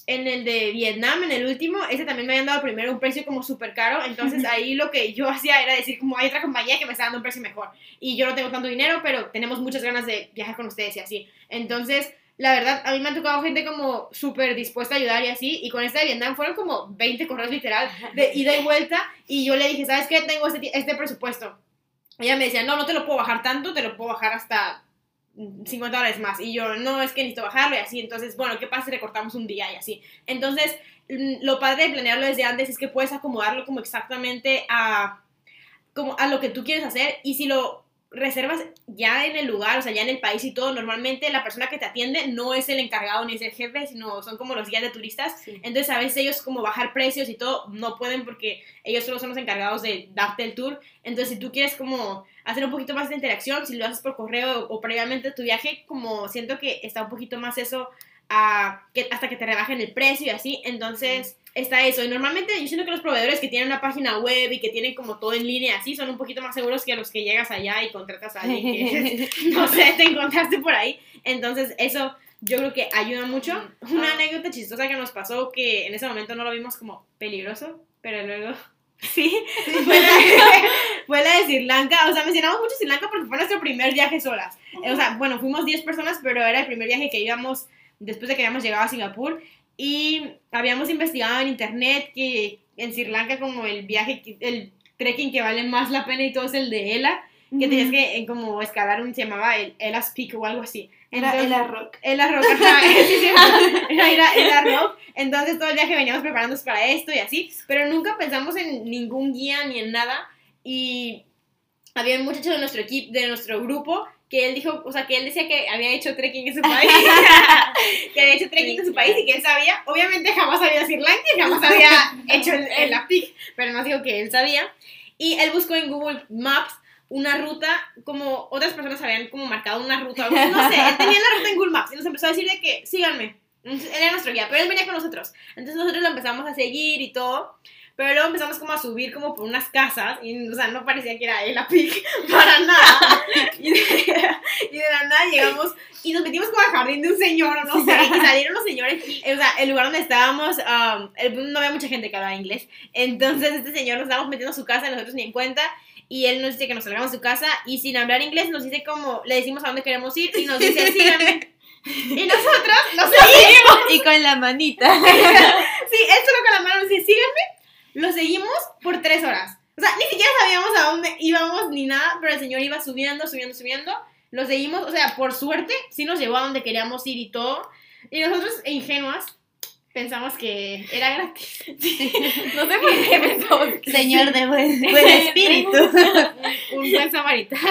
en 0.08 0.26
el 0.26 0.44
de 0.44 0.72
Vietnam, 0.72 1.22
en 1.22 1.30
el 1.30 1.46
último, 1.46 1.78
ese 1.88 2.04
también 2.04 2.26
me 2.26 2.32
habían 2.32 2.46
dado 2.46 2.62
primero 2.62 2.90
un 2.90 2.98
precio 2.98 3.24
como 3.24 3.44
súper 3.44 3.72
caro. 3.72 4.04
Entonces 4.04 4.44
ahí 4.46 4.74
lo 4.74 4.90
que 4.90 5.12
yo 5.12 5.28
hacía 5.28 5.62
era 5.62 5.76
decir, 5.76 6.00
como 6.00 6.18
hay 6.18 6.26
otra 6.26 6.42
compañía 6.42 6.76
que 6.80 6.86
me 6.86 6.92
está 6.92 7.04
dando 7.04 7.18
un 7.18 7.22
precio 7.22 7.40
mejor. 7.40 7.68
Y 8.00 8.16
yo 8.16 8.26
no 8.26 8.34
tengo 8.34 8.50
tanto 8.50 8.66
dinero, 8.66 8.98
pero 9.00 9.26
tenemos 9.26 9.60
muchas 9.60 9.84
ganas 9.84 10.06
de 10.06 10.28
viajar 10.34 10.56
con 10.56 10.66
ustedes 10.66 10.96
y 10.96 10.98
así. 10.98 11.28
Entonces, 11.48 12.12
la 12.40 12.54
verdad, 12.54 12.82
a 12.86 12.92
mí 12.92 13.00
me 13.00 13.10
ha 13.10 13.14
tocado 13.14 13.42
gente 13.42 13.66
como 13.66 14.08
súper 14.12 14.54
dispuesta 14.54 14.94
a 14.94 14.98
ayudar 14.98 15.22
y 15.22 15.28
así. 15.28 15.60
Y 15.62 15.68
con 15.68 15.84
esta 15.84 15.98
de 15.98 16.06
Vietnam 16.06 16.36
fueron 16.36 16.56
como 16.56 16.88
20 16.88 17.26
correos 17.26 17.50
literal 17.50 17.90
de 18.14 18.30
ida 18.32 18.56
y 18.56 18.64
vuelta. 18.64 18.98
Y 19.26 19.44
yo 19.44 19.56
le 19.56 19.68
dije, 19.68 19.84
¿sabes 19.84 20.06
qué? 20.06 20.22
Tengo 20.22 20.46
este, 20.46 20.76
este 20.76 20.94
presupuesto. 20.94 21.58
Ella 22.18 22.36
me 22.36 22.46
decía, 22.46 22.62
no, 22.62 22.76
no 22.76 22.86
te 22.86 22.94
lo 22.94 23.04
puedo 23.04 23.18
bajar 23.18 23.42
tanto, 23.42 23.74
te 23.74 23.82
lo 23.82 23.94
puedo 23.94 24.14
bajar 24.14 24.32
hasta 24.32 24.82
mm, 25.34 25.66
50 25.66 25.98
dólares 25.98 26.18
más. 26.18 26.40
Y 26.40 26.54
yo, 26.54 26.76
no, 26.76 27.02
es 27.02 27.12
que 27.12 27.24
necesito 27.24 27.42
bajarlo 27.42 27.76
y 27.76 27.80
así. 27.80 28.00
Entonces, 28.00 28.34
bueno, 28.38 28.58
¿qué 28.58 28.66
pasa 28.66 28.86
si 28.86 28.92
recortamos 28.92 29.34
un 29.34 29.46
día 29.46 29.70
y 29.70 29.76
así? 29.76 30.00
Entonces, 30.26 30.78
mm, 31.10 31.42
lo 31.44 31.60
padre 31.60 31.88
de 31.88 31.92
planearlo 31.92 32.24
desde 32.24 32.44
antes 32.44 32.70
es 32.70 32.78
que 32.78 32.88
puedes 32.88 33.12
acomodarlo 33.12 33.66
como 33.66 33.80
exactamente 33.80 34.64
a, 34.70 35.20
como 35.92 36.18
a 36.18 36.26
lo 36.26 36.40
que 36.40 36.48
tú 36.48 36.64
quieres 36.64 36.86
hacer. 36.86 37.16
Y 37.22 37.34
si 37.34 37.44
lo 37.44 37.84
reservas 38.10 38.60
ya 38.88 39.24
en 39.26 39.36
el 39.36 39.46
lugar, 39.46 39.78
o 39.78 39.82
sea, 39.82 39.92
ya 39.92 40.02
en 40.02 40.08
el 40.08 40.18
país 40.18 40.42
y 40.44 40.52
todo, 40.52 40.74
normalmente 40.74 41.30
la 41.30 41.44
persona 41.44 41.68
que 41.68 41.78
te 41.78 41.84
atiende 41.84 42.26
no 42.26 42.54
es 42.54 42.68
el 42.68 42.80
encargado 42.80 43.24
ni 43.24 43.34
es 43.36 43.42
el 43.42 43.52
jefe, 43.52 43.86
sino 43.86 44.22
son 44.22 44.36
como 44.36 44.54
los 44.54 44.68
guías 44.68 44.82
de 44.82 44.90
turistas. 44.90 45.42
Entonces, 45.46 45.90
a 45.90 45.98
veces 45.98 46.16
ellos 46.16 46.42
como 46.42 46.60
bajar 46.60 46.92
precios 46.92 47.28
y 47.28 47.34
todo 47.34 47.68
no 47.68 47.96
pueden 47.96 48.24
porque 48.24 48.64
ellos 48.82 49.04
solo 49.04 49.18
son 49.20 49.28
los 49.28 49.38
encargados 49.38 49.82
de 49.82 50.08
darte 50.12 50.42
el 50.42 50.54
tour. 50.54 50.80
Entonces, 51.04 51.34
si 51.34 51.38
tú 51.38 51.52
quieres 51.52 51.74
como 51.74 52.24
hacer 52.44 52.64
un 52.64 52.72
poquito 52.72 52.94
más 52.94 53.08
de 53.08 53.14
interacción, 53.14 53.66
si 53.66 53.76
lo 53.76 53.86
haces 53.86 54.00
por 54.00 54.16
correo 54.16 54.66
o, 54.66 54.74
o 54.74 54.80
previamente 54.80 55.30
tu 55.30 55.42
viaje, 55.42 55.84
como 55.86 56.26
siento 56.28 56.58
que 56.58 56.80
está 56.82 57.02
un 57.02 57.10
poquito 57.10 57.38
más 57.38 57.58
eso 57.58 57.90
a 58.30 58.86
que, 58.94 59.08
hasta 59.10 59.28
que 59.28 59.36
te 59.36 59.44
rebajen 59.44 59.80
el 59.80 59.92
precio 59.92 60.26
y 60.26 60.30
así. 60.30 60.62
Entonces, 60.64 61.36
está 61.54 61.86
eso. 61.86 62.02
Y 62.02 62.08
normalmente 62.08 62.52
yo 62.60 62.66
siento 62.66 62.84
que 62.84 62.92
los 62.92 63.00
proveedores 63.00 63.40
que 63.40 63.48
tienen 63.48 63.68
una 63.68 63.80
página 63.80 64.18
web 64.18 64.52
y 64.52 64.60
que 64.60 64.70
tienen 64.70 64.94
como 64.94 65.18
todo 65.18 65.32
en 65.32 65.46
línea 65.46 65.78
así 65.78 65.96
son 65.96 66.10
un 66.10 66.18
poquito 66.18 66.42
más 66.42 66.54
seguros 66.54 66.84
que 66.84 66.94
los 66.94 67.10
que 67.10 67.24
llegas 67.24 67.50
allá 67.50 67.82
y 67.82 67.90
contratas 67.90 68.36
a 68.36 68.42
alguien 68.42 68.62
que, 68.62 69.30
no 69.50 69.68
sé, 69.68 69.94
te 69.96 70.04
encontraste 70.04 70.58
por 70.58 70.74
ahí. 70.74 70.98
Entonces, 71.24 71.74
eso 71.78 72.14
yo 72.40 72.58
creo 72.58 72.72
que 72.72 72.88
ayuda 72.92 73.26
mucho. 73.26 73.52
Una 73.90 74.12
anécdota 74.12 74.50
chistosa 74.50 74.88
que 74.88 74.96
nos 74.96 75.10
pasó 75.10 75.50
que 75.52 75.86
en 75.86 75.94
ese 75.94 76.06
momento 76.08 76.34
no 76.34 76.44
lo 76.44 76.52
vimos 76.52 76.76
como 76.76 77.06
peligroso, 77.18 77.80
pero 78.00 78.26
luego... 78.26 78.54
Sí, 79.00 79.34
fue 79.64 79.98
la, 79.98 80.08
fue 81.06 81.24
la 81.24 81.38
de 81.38 81.44
Sri 81.44 81.64
Lanka. 81.64 81.96
O 82.10 82.12
sea, 82.12 82.22
mencionamos 82.22 82.60
mucho 82.60 82.74
Sri 82.76 82.86
Lanka 82.86 83.08
porque 83.08 83.28
fue 83.28 83.38
nuestro 83.38 83.58
primer 83.58 83.94
viaje 83.94 84.20
solas. 84.20 84.58
O 84.84 84.94
sea, 84.94 85.16
bueno, 85.16 85.38
fuimos 85.38 85.64
10 85.64 85.80
personas, 85.84 86.20
pero 86.22 86.44
era 86.44 86.60
el 86.60 86.66
primer 86.66 86.86
viaje 86.86 87.08
que 87.08 87.18
íbamos 87.18 87.66
después 87.98 88.28
de 88.28 88.36
que 88.36 88.42
habíamos 88.42 88.62
llegado 88.62 88.84
a 88.84 88.88
Singapur. 88.88 89.42
Y 89.82 90.32
habíamos 90.52 90.90
investigado 90.90 91.40
en 91.40 91.48
internet 91.48 92.10
que 92.14 92.58
en 92.76 92.92
Sri 92.92 93.06
Lanka 93.06 93.38
como 93.38 93.64
el 93.64 93.86
viaje, 93.86 94.22
el 94.40 94.72
trekking 94.98 95.32
que 95.32 95.40
vale 95.40 95.62
más 95.62 95.90
la 95.90 96.04
pena 96.04 96.22
y 96.22 96.34
todo 96.34 96.44
es 96.44 96.52
el 96.52 96.68
de 96.68 96.96
Ela, 96.96 97.22
que 97.48 97.66
tenías 97.66 97.90
que 97.90 98.18
eh, 98.18 98.26
como 98.26 98.60
escalar 98.60 99.00
un, 99.00 99.14
se 99.14 99.22
llamaba 99.24 99.56
el 99.56 99.74
Ela's 99.78 100.12
Peak 100.14 100.34
o 100.38 100.44
algo 100.44 100.64
así. 100.64 100.90
Era 101.10 101.32
Entonces- 101.34 101.66
rock. 101.66 101.96
Ela 102.02 102.28
Rock, 102.30 102.44
ajá, 102.62 102.80
sí, 103.06 103.14
sí, 103.20 103.26
era, 103.88 104.10
era, 104.12 104.34
era 104.34 104.60
rock. 104.60 104.98
Entonces 105.14 105.58
todo 105.58 105.70
el 105.70 105.76
viaje 105.76 105.96
veníamos 105.96 106.20
preparándonos 106.20 106.62
para 106.62 106.86
esto 106.86 107.10
y 107.14 107.18
así, 107.18 107.50
pero 107.66 107.88
nunca 107.88 108.18
pensamos 108.18 108.56
en 108.56 108.84
ningún 108.84 109.32
guía 109.32 109.64
ni 109.64 109.78
en 109.78 109.92
nada. 109.92 110.28
Y 110.62 111.24
había 111.94 112.18
un 112.18 112.26
muchacho 112.26 112.50
de 112.50 112.58
nuestro 112.58 112.82
equipo, 112.82 113.12
de 113.14 113.28
nuestro 113.28 113.62
grupo, 113.62 114.06
que 114.30 114.48
él 114.48 114.54
dijo, 114.54 114.80
o 114.84 114.92
sea, 114.92 115.06
que 115.06 115.16
él 115.16 115.24
decía 115.24 115.48
que 115.48 115.68
había 115.68 115.90
hecho 115.90 116.14
trekking 116.14 116.46
en 116.48 116.54
su 116.54 116.62
país, 116.62 116.90
que 118.14 118.20
había 118.20 118.34
hecho 118.34 118.48
trekking 118.48 118.78
en 118.78 118.86
su 118.86 118.94
país 118.94 119.16
y 119.18 119.26
que 119.26 119.32
él 119.32 119.42
sabía, 119.42 119.82
obviamente 119.86 120.32
jamás 120.32 120.62
había 120.62 120.84
Sri 120.84 120.96
Lanka 120.96 121.24
y 121.36 121.40
jamás 121.40 121.62
había 121.62 121.90
hecho 122.28 122.52
el, 122.52 122.66
el 122.78 122.90
la 122.90 123.06
peak, 123.08 123.34
pero 123.56 123.72
nos 123.72 123.84
dijo 123.84 124.02
que 124.02 124.22
él 124.22 124.30
sabía. 124.30 124.72
Y 125.18 125.34
él 125.34 125.50
buscó 125.50 125.74
en 125.74 125.90
Google 125.90 126.24
Maps 126.30 126.72
una 127.10 127.38
ruta, 127.38 127.68
como 128.04 128.48
otras 128.52 128.72
personas 128.72 129.02
habían 129.02 129.28
como 129.28 129.44
marcado 129.44 129.84
una 129.84 130.00
ruta, 130.00 130.30
no 130.30 130.70
sé, 130.70 130.76
él 130.76 130.96
tenía 130.96 131.18
la 131.18 131.38
ruta 131.38 131.50
en 131.50 131.56
Google 131.56 131.72
Maps 131.72 131.92
y 131.92 131.96
nos 131.96 132.06
empezó 132.06 132.26
a 132.26 132.30
decir 132.30 132.48
de 132.48 132.60
que 132.60 132.86
síganme. 132.86 133.36
Él 133.64 133.78
era 133.94 134.12
nuestro 134.12 134.32
guía, 134.32 134.46
pero 134.48 134.62
él 134.62 134.68
venía 134.68 134.86
con 134.86 134.94
nosotros. 134.94 135.32
Entonces 135.50 135.74
nosotros 135.74 136.02
lo 136.02 136.08
empezamos 136.08 136.48
a 136.48 136.54
seguir 136.54 137.02
y 137.02 137.12
todo. 137.12 137.58
Pero 137.96 138.12
luego 138.14 138.28
empezamos 138.28 138.58
como 138.58 138.72
a 138.72 138.78
subir 138.80 139.12
como 139.12 139.34
por 139.34 139.44
unas 139.44 139.68
casas 139.68 140.18
y, 140.22 140.48
o 140.48 140.54
sea, 140.54 140.68
no 140.68 140.84
parecía 140.86 141.18
que 141.18 141.24
era 141.24 141.44
él 141.44 141.56
a 141.58 141.68
pic 141.68 142.02
para 142.30 142.60
nada. 142.60 143.22
Y 143.58 143.70
de, 143.70 143.80
y 144.70 144.76
de 144.78 144.84
la 144.90 145.04
nada 145.08 145.24
llegamos 145.30 145.74
y 146.02 146.12
nos 146.14 146.22
metimos 146.22 146.48
como 146.48 146.60
al 146.62 146.70
jardín 146.72 147.02
de 147.02 147.08
un 147.12 147.18
señor 147.18 147.58
no 147.66 147.84
sé, 147.84 147.92
y 147.92 148.20
salieron 148.26 148.54
los 148.54 148.64
señores. 148.64 149.02
o 149.04 149.36
sea, 149.36 149.52
el 149.58 149.68
lugar 149.68 149.84
donde 149.86 149.98
estábamos, 149.98 150.56
um, 150.58 151.10
el- 151.16 151.52
no 151.52 151.58
había 151.58 151.72
mucha 151.72 151.88
gente 151.88 152.10
que 152.10 152.16
hablaba 152.16 152.34
inglés. 152.34 152.68
Entonces 152.94 153.52
este 153.52 153.72
señor 153.72 153.98
nos 153.98 154.04
estábamos 154.04 154.30
metiendo 154.30 154.52
a 154.52 154.56
su 154.56 154.64
casa 154.64 154.86
y 154.88 154.90
nosotros 154.92 155.14
ni 155.14 155.22
en 155.22 155.32
cuenta. 155.32 155.62
Y 156.08 156.26
él 156.26 156.40
nos 156.42 156.54
dice 156.54 156.66
que 156.66 156.74
nos 156.74 156.84
salgamos 156.84 157.12
de 157.12 157.18
su 157.18 157.22
casa 157.22 157.46
y 157.66 157.78
sin 157.78 157.96
hablar 157.96 158.20
inglés 158.22 158.48
nos 158.48 158.64
dice 158.64 158.82
como, 158.82 159.22
le 159.26 159.36
decimos 159.36 159.62
a 159.62 159.68
dónde 159.68 159.82
queremos 159.82 160.16
ir 160.16 160.30
y 160.36 160.44
nos 160.46 160.58
dice, 160.58 160.90
síganme. 160.90 161.52
Y 161.84 162.26
nosotros 162.26 162.78
nos 162.96 163.10
seguimos. 163.10 163.78
Y 163.90 164.00
con 164.02 164.22
la 164.22 164.36
manita. 164.36 164.88
Sí, 165.90 165.96
él 166.02 166.18
solo 166.24 166.38
con 166.44 166.52
la 166.54 166.60
mano 166.60 166.80
nos 166.82 166.88
dice, 166.88 167.04
síganme. 167.04 167.59
Lo 167.94 168.12
seguimos 168.12 168.48
por 168.82 169.02
tres 169.02 169.24
horas. 169.24 169.58
O 169.76 169.80
sea, 169.80 169.90
ni 169.96 170.04
siquiera 170.04 170.30
sabíamos 170.40 170.70
a 170.78 170.90
dónde 170.90 171.16
íbamos 171.20 171.70
ni 171.70 171.86
nada, 171.86 172.18
pero 172.20 172.34
el 172.34 172.40
señor 172.40 172.60
iba 172.60 172.82
subiendo, 172.82 173.26
subiendo, 173.26 173.54
subiendo. 173.54 173.92
Lo 174.30 174.46
seguimos, 174.46 174.82
o 174.82 174.90
sea, 174.90 175.16
por 175.16 175.32
suerte, 175.32 175.74
sí 175.90 176.04
nos 176.04 176.18
llevó 176.18 176.36
a 176.36 176.42
donde 176.42 176.62
queríamos 176.62 177.06
ir 177.06 177.16
y 177.16 177.30
todo. 177.30 177.68
Y 178.10 178.20
nosotros, 178.20 178.52
ingenuas, 178.64 179.24
pensamos 179.92 180.34
que 180.34 180.86
era 180.92 181.14
gratis. 181.14 181.64
No 182.54 182.66
sé 182.66 182.78
por 182.78 182.90
qué 182.90 183.20
pensamos 183.20 183.68
Señor 183.84 184.32
de 184.32 184.46
buen, 184.46 184.80
buen 184.90 185.08
espíritu. 185.08 185.70
un 186.76 186.92
buen 186.92 187.10
samaritano. 187.10 187.62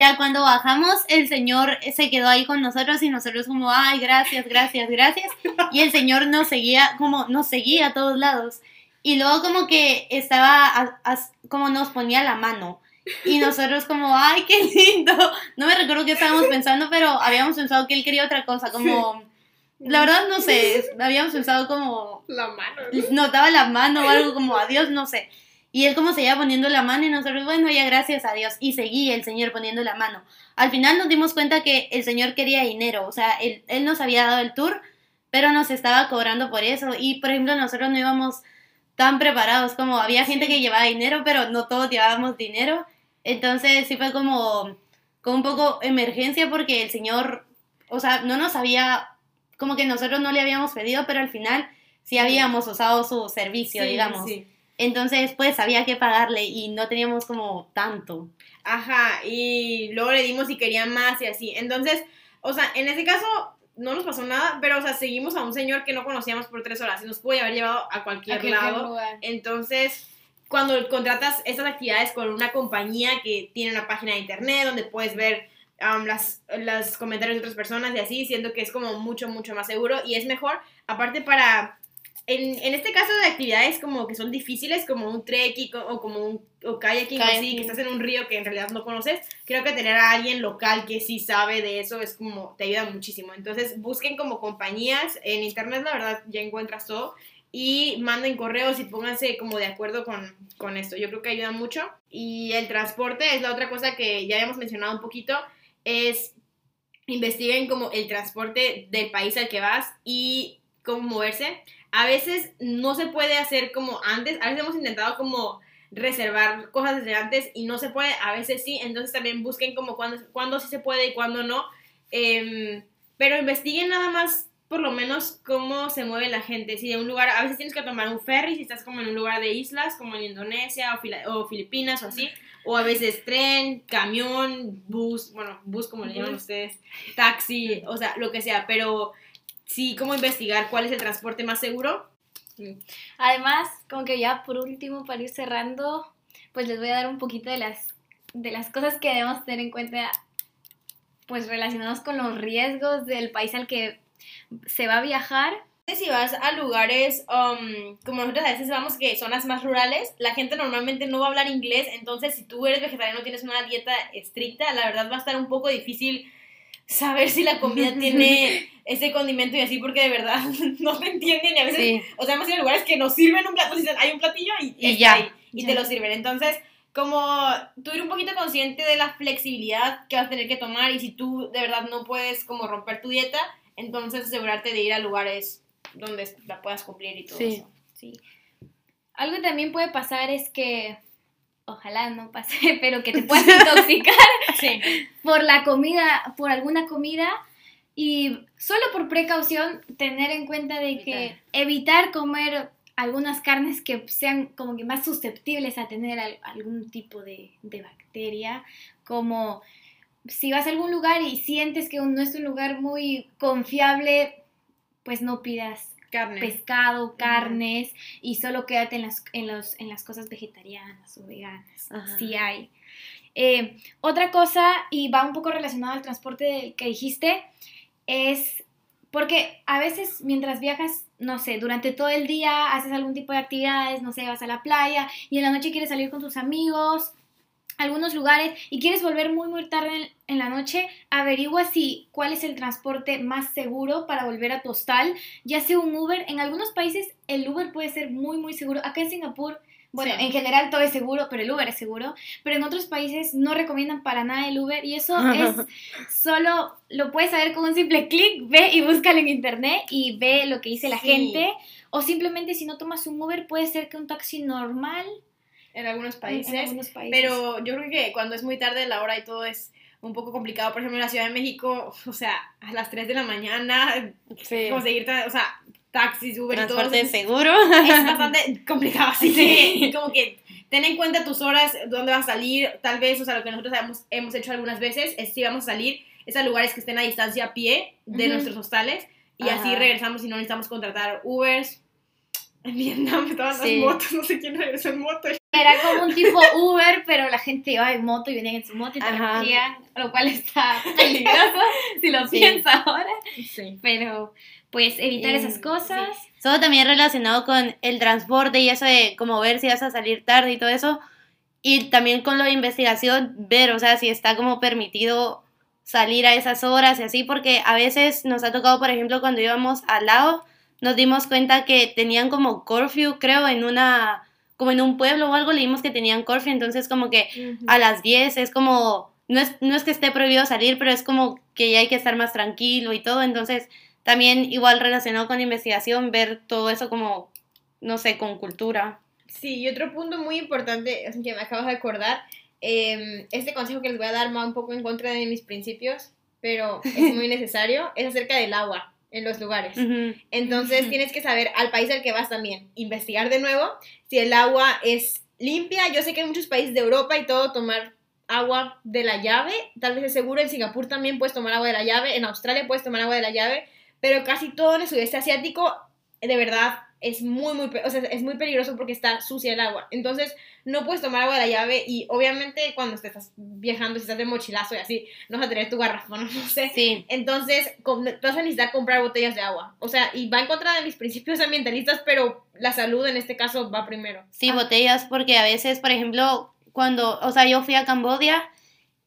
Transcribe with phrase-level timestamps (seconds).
[0.00, 4.46] Ya cuando bajamos, el señor se quedó ahí con nosotros y nosotros como, ay, gracias,
[4.46, 5.30] gracias, gracias.
[5.72, 8.60] Y el señor nos seguía, como, nos seguía a todos lados.
[9.08, 12.80] Y luego como que estaba, a- a- como nos ponía la mano.
[13.24, 15.12] Y nosotros como, ay, qué lindo.
[15.56, 19.22] No me recuerdo qué estábamos pensando, pero habíamos pensado que él quería otra cosa, como...
[19.78, 22.80] La verdad no sé, habíamos pensado como La mano.
[23.12, 25.28] notaba la mano o algo como adiós, no sé.
[25.70, 28.54] Y él como se iba poniendo la mano y nosotros, bueno, ya gracias a Dios.
[28.58, 30.20] Y seguía el Señor poniendo la mano.
[30.56, 34.00] Al final nos dimos cuenta que el Señor quería dinero, o sea, él, él nos
[34.00, 34.82] había dado el tour,
[35.30, 36.88] pero nos estaba cobrando por eso.
[36.98, 38.36] Y por ejemplo, nosotros no íbamos
[38.96, 42.84] tan preparados, como había gente que llevaba dinero, pero no todos llevábamos dinero.
[43.24, 44.76] Entonces sí fue como,
[45.20, 47.46] como un poco emergencia porque el señor,
[47.88, 49.10] o sea, no nos había,
[49.58, 51.68] como que nosotros no le habíamos pedido, pero al final
[52.02, 54.30] sí habíamos usado su servicio, digamos.
[54.78, 58.28] Entonces, pues había que pagarle y no teníamos como tanto.
[58.64, 61.52] Ajá, y luego le dimos si querían más y así.
[61.56, 62.02] Entonces,
[62.40, 63.26] o sea, en ese caso
[63.76, 66.62] no nos pasó nada, pero, o sea, seguimos a un señor que no conocíamos por
[66.62, 68.98] tres horas y nos pudo haber llevado a cualquier, lado.
[69.20, 70.08] Entonces,
[70.48, 75.14] cuando contratas estas actividades con una compañía que tiene una página de internet donde puedes
[75.14, 75.48] ver
[75.80, 79.54] um, las, los comentarios de otras personas y así, siento que es como mucho, mucho
[79.54, 81.78] más seguro y es mejor, aparte para
[82.26, 86.26] en, en, este caso de actividades como que son difíciles, como un trekking o como
[86.26, 89.62] un o kayaking, así, que estás en un río que en realidad no conoces, creo
[89.62, 93.32] que tener a alguien local que sí sabe de eso es como, te ayuda muchísimo.
[93.34, 97.14] Entonces, busquen como compañías, en internet la verdad ya encuentras todo,
[97.52, 100.96] y manden correos y pónganse como de acuerdo con, con esto.
[100.96, 101.88] Yo creo que ayuda mucho.
[102.10, 105.34] Y el transporte es la otra cosa que ya habíamos mencionado un poquito,
[105.84, 106.34] es
[107.06, 111.62] investiguen como el transporte del país al que vas y cómo moverse
[111.96, 116.96] a veces no se puede hacer como antes, a veces hemos intentado como reservar cosas
[116.96, 120.60] desde antes y no se puede, a veces sí, entonces también busquen como cuándo, cuándo
[120.60, 121.64] sí se puede y cuándo no,
[122.10, 122.84] em,
[123.16, 127.08] pero investiguen nada más por lo menos cómo se mueve la gente, si de un
[127.08, 129.54] lugar, a veces tienes que tomar un ferry si estás como en un lugar de
[129.54, 132.28] islas, como en Indonesia o, o Filipinas o así,
[132.66, 136.78] o a veces tren, camión, bus, bueno, bus como le llaman ustedes,
[137.14, 139.14] taxi, o sea, lo que sea, pero
[139.66, 142.08] sí, como investigar cuál es el transporte más seguro.
[143.18, 146.10] Además, como que ya por último, para ir cerrando,
[146.52, 147.94] pues les voy a dar un poquito de las,
[148.32, 150.10] de las cosas que debemos tener en cuenta,
[151.26, 154.00] pues relacionados con los riesgos del país al que
[154.66, 155.52] se va a viajar.
[155.86, 160.34] Si vas a lugares um, como nosotros a veces vamos que zonas más rurales, la
[160.34, 163.92] gente normalmente no va a hablar inglés, entonces si tú eres vegetariano tienes una dieta
[164.12, 166.32] estricta, la verdad va a estar un poco difícil
[166.86, 170.40] saber si la comida tiene ese condimento y así, porque de verdad
[170.78, 173.46] no se entienden y a veces, o sea, hemos ido a lugares que nos sirven
[173.46, 176.12] un plato, dicen, hay un platillo y, ya, y te lo sirven.
[176.12, 176.56] Entonces,
[176.94, 177.20] como
[177.84, 180.98] tú ir un poquito consciente de la flexibilidad que vas a tener que tomar y
[180.98, 183.38] si tú de verdad no puedes como romper tu dieta,
[183.76, 185.62] entonces asegurarte de ir a lugares
[185.94, 187.68] donde la puedas cumplir y todo eso.
[187.92, 188.12] Sí.
[189.14, 190.98] Algo que también puede pasar es que
[191.66, 194.14] ojalá no pase, pero que te puedas intoxicar
[195.22, 197.28] por la comida, por alguna comida.
[197.98, 202.10] Y solo por precaución tener en cuenta de que evitar.
[202.12, 207.82] comer algunas carnes que sean como que más susceptibles a tener algún tipo de, de,
[207.82, 208.64] bacteria,
[209.04, 209.62] como
[210.26, 214.42] si vas a algún lugar y sientes que no es un lugar muy confiable,
[215.02, 215.95] pues no pidas
[216.40, 221.88] pescado, carnes y solo quédate en las, en, los, en las cosas vegetarianas o veganas,
[222.18, 222.70] si hay.
[223.34, 227.44] Eh, otra cosa, y va un poco relacionado al transporte que dijiste,
[228.06, 228.64] es
[229.10, 233.38] porque a veces mientras viajas, no sé, durante todo el día haces algún tipo de
[233.38, 236.36] actividades, no sé, vas a la playa y en la noche quieres salir con tus
[236.36, 237.12] amigos
[237.78, 242.44] algunos lugares y quieres volver muy muy tarde en, la noche, averigua si cuál es
[242.44, 246.24] el transporte más seguro para volver a tu hostal, ya sea un Uber.
[246.28, 248.80] En algunos países el Uber puede ser muy muy seguro.
[248.84, 249.60] Acá en Singapur,
[249.92, 252.14] bueno, en general todo es seguro, pero el Uber es seguro.
[252.42, 255.54] Pero en otros países no recomiendan para nada el Uber y eso es
[256.10, 260.46] solo lo puedes saber con un simple clic, ve y búscalo en internet y ve
[260.46, 261.52] lo que dice la gente.
[261.90, 265.06] O simplemente si no tomas un Uber puede ser que un taxi normal
[265.76, 266.74] en algunos países,
[267.10, 270.32] Pero yo creo que cuando es muy tarde la hora y todo es un poco
[270.32, 270.72] complicado.
[270.72, 274.12] Por ejemplo, en la Ciudad de México, o sea, a las 3 de la mañana,
[274.70, 275.60] conseguir, o sea,
[275.90, 276.78] taxis, Uber y todo.
[276.78, 277.52] Transporte seguro.
[277.72, 280.38] Es bastante complicado, así que como que
[280.70, 283.50] ten en cuenta tus horas, dónde vas a salir, tal vez, o sea, lo que
[283.50, 286.80] nosotros hemos, hemos hecho algunas veces es si vamos a salir, es a lugares que
[286.80, 291.20] estén a distancia a pie de nuestros hostales y así regresamos y no necesitamos contratar
[291.22, 291.82] Ubers.
[292.66, 295.28] En Vietnam estaban las motos, no sé quién regresó en moto.
[295.52, 298.74] Era como un tipo Uber, pero la gente iba en moto y venían en su
[298.74, 301.60] moto y te recogían, lo cual está peligroso
[302.00, 303.12] si lo piensas ahora.
[303.36, 303.78] Sí.
[303.80, 304.34] Pero
[304.70, 306.08] pues evitar esas cosas.
[306.42, 310.24] Todo también relacionado con el transporte y eso de como ver si vas a salir
[310.24, 311.00] tarde y todo eso.
[311.62, 315.42] Y también con lo de investigación, ver, o sea, si está como permitido
[315.82, 319.40] salir a esas horas y así, porque a veces nos ha tocado, por ejemplo, cuando
[319.40, 320.44] íbamos al lado,
[320.80, 324.22] nos dimos cuenta que tenían como curfew, creo, en una
[324.56, 327.28] como en un pueblo o algo leímos que tenían curfew, entonces como que
[327.66, 331.02] a las 10 es como, no es, no es que esté prohibido salir, pero es
[331.02, 333.68] como que ya hay que estar más tranquilo y todo, entonces
[334.02, 337.30] también igual relacionado con investigación, ver todo eso como,
[337.82, 339.00] no sé, con cultura.
[339.26, 342.22] Sí, y otro punto muy importante que me acabas de acordar,
[342.62, 345.42] eh, este consejo que les voy a dar va un poco en contra de mis
[345.42, 349.76] principios, pero es muy necesario, es acerca del agua en los lugares.
[350.30, 353.70] Entonces tienes que saber al país al que vas también, investigar de nuevo
[354.08, 355.88] si el agua es limpia.
[355.92, 357.94] Yo sé que en muchos países de Europa y todo tomar
[358.28, 361.72] agua de la llave, tal vez es seguro, en Singapur también puedes tomar agua de
[361.72, 363.68] la llave, en Australia puedes tomar agua de la llave,
[364.00, 365.72] pero casi todo en el sudeste asiático
[366.20, 369.86] de verdad es muy, muy, o sea, es muy peligroso porque está sucia el agua.
[369.90, 374.04] Entonces, no puedes tomar agua de la llave y obviamente cuando te estás viajando, si
[374.04, 376.70] estás de mochilazo y así, no vas a tener tu garrafón, no sé.
[376.74, 377.04] Sí.
[377.08, 379.74] Entonces, vas a necesitar comprar botellas de agua.
[379.78, 383.36] O sea, y va en contra de mis principios ambientalistas, pero la salud en este
[383.36, 384.24] caso va primero.
[384.30, 388.50] Sí, botellas, porque a veces, por ejemplo, cuando, o sea, yo fui a Cambodia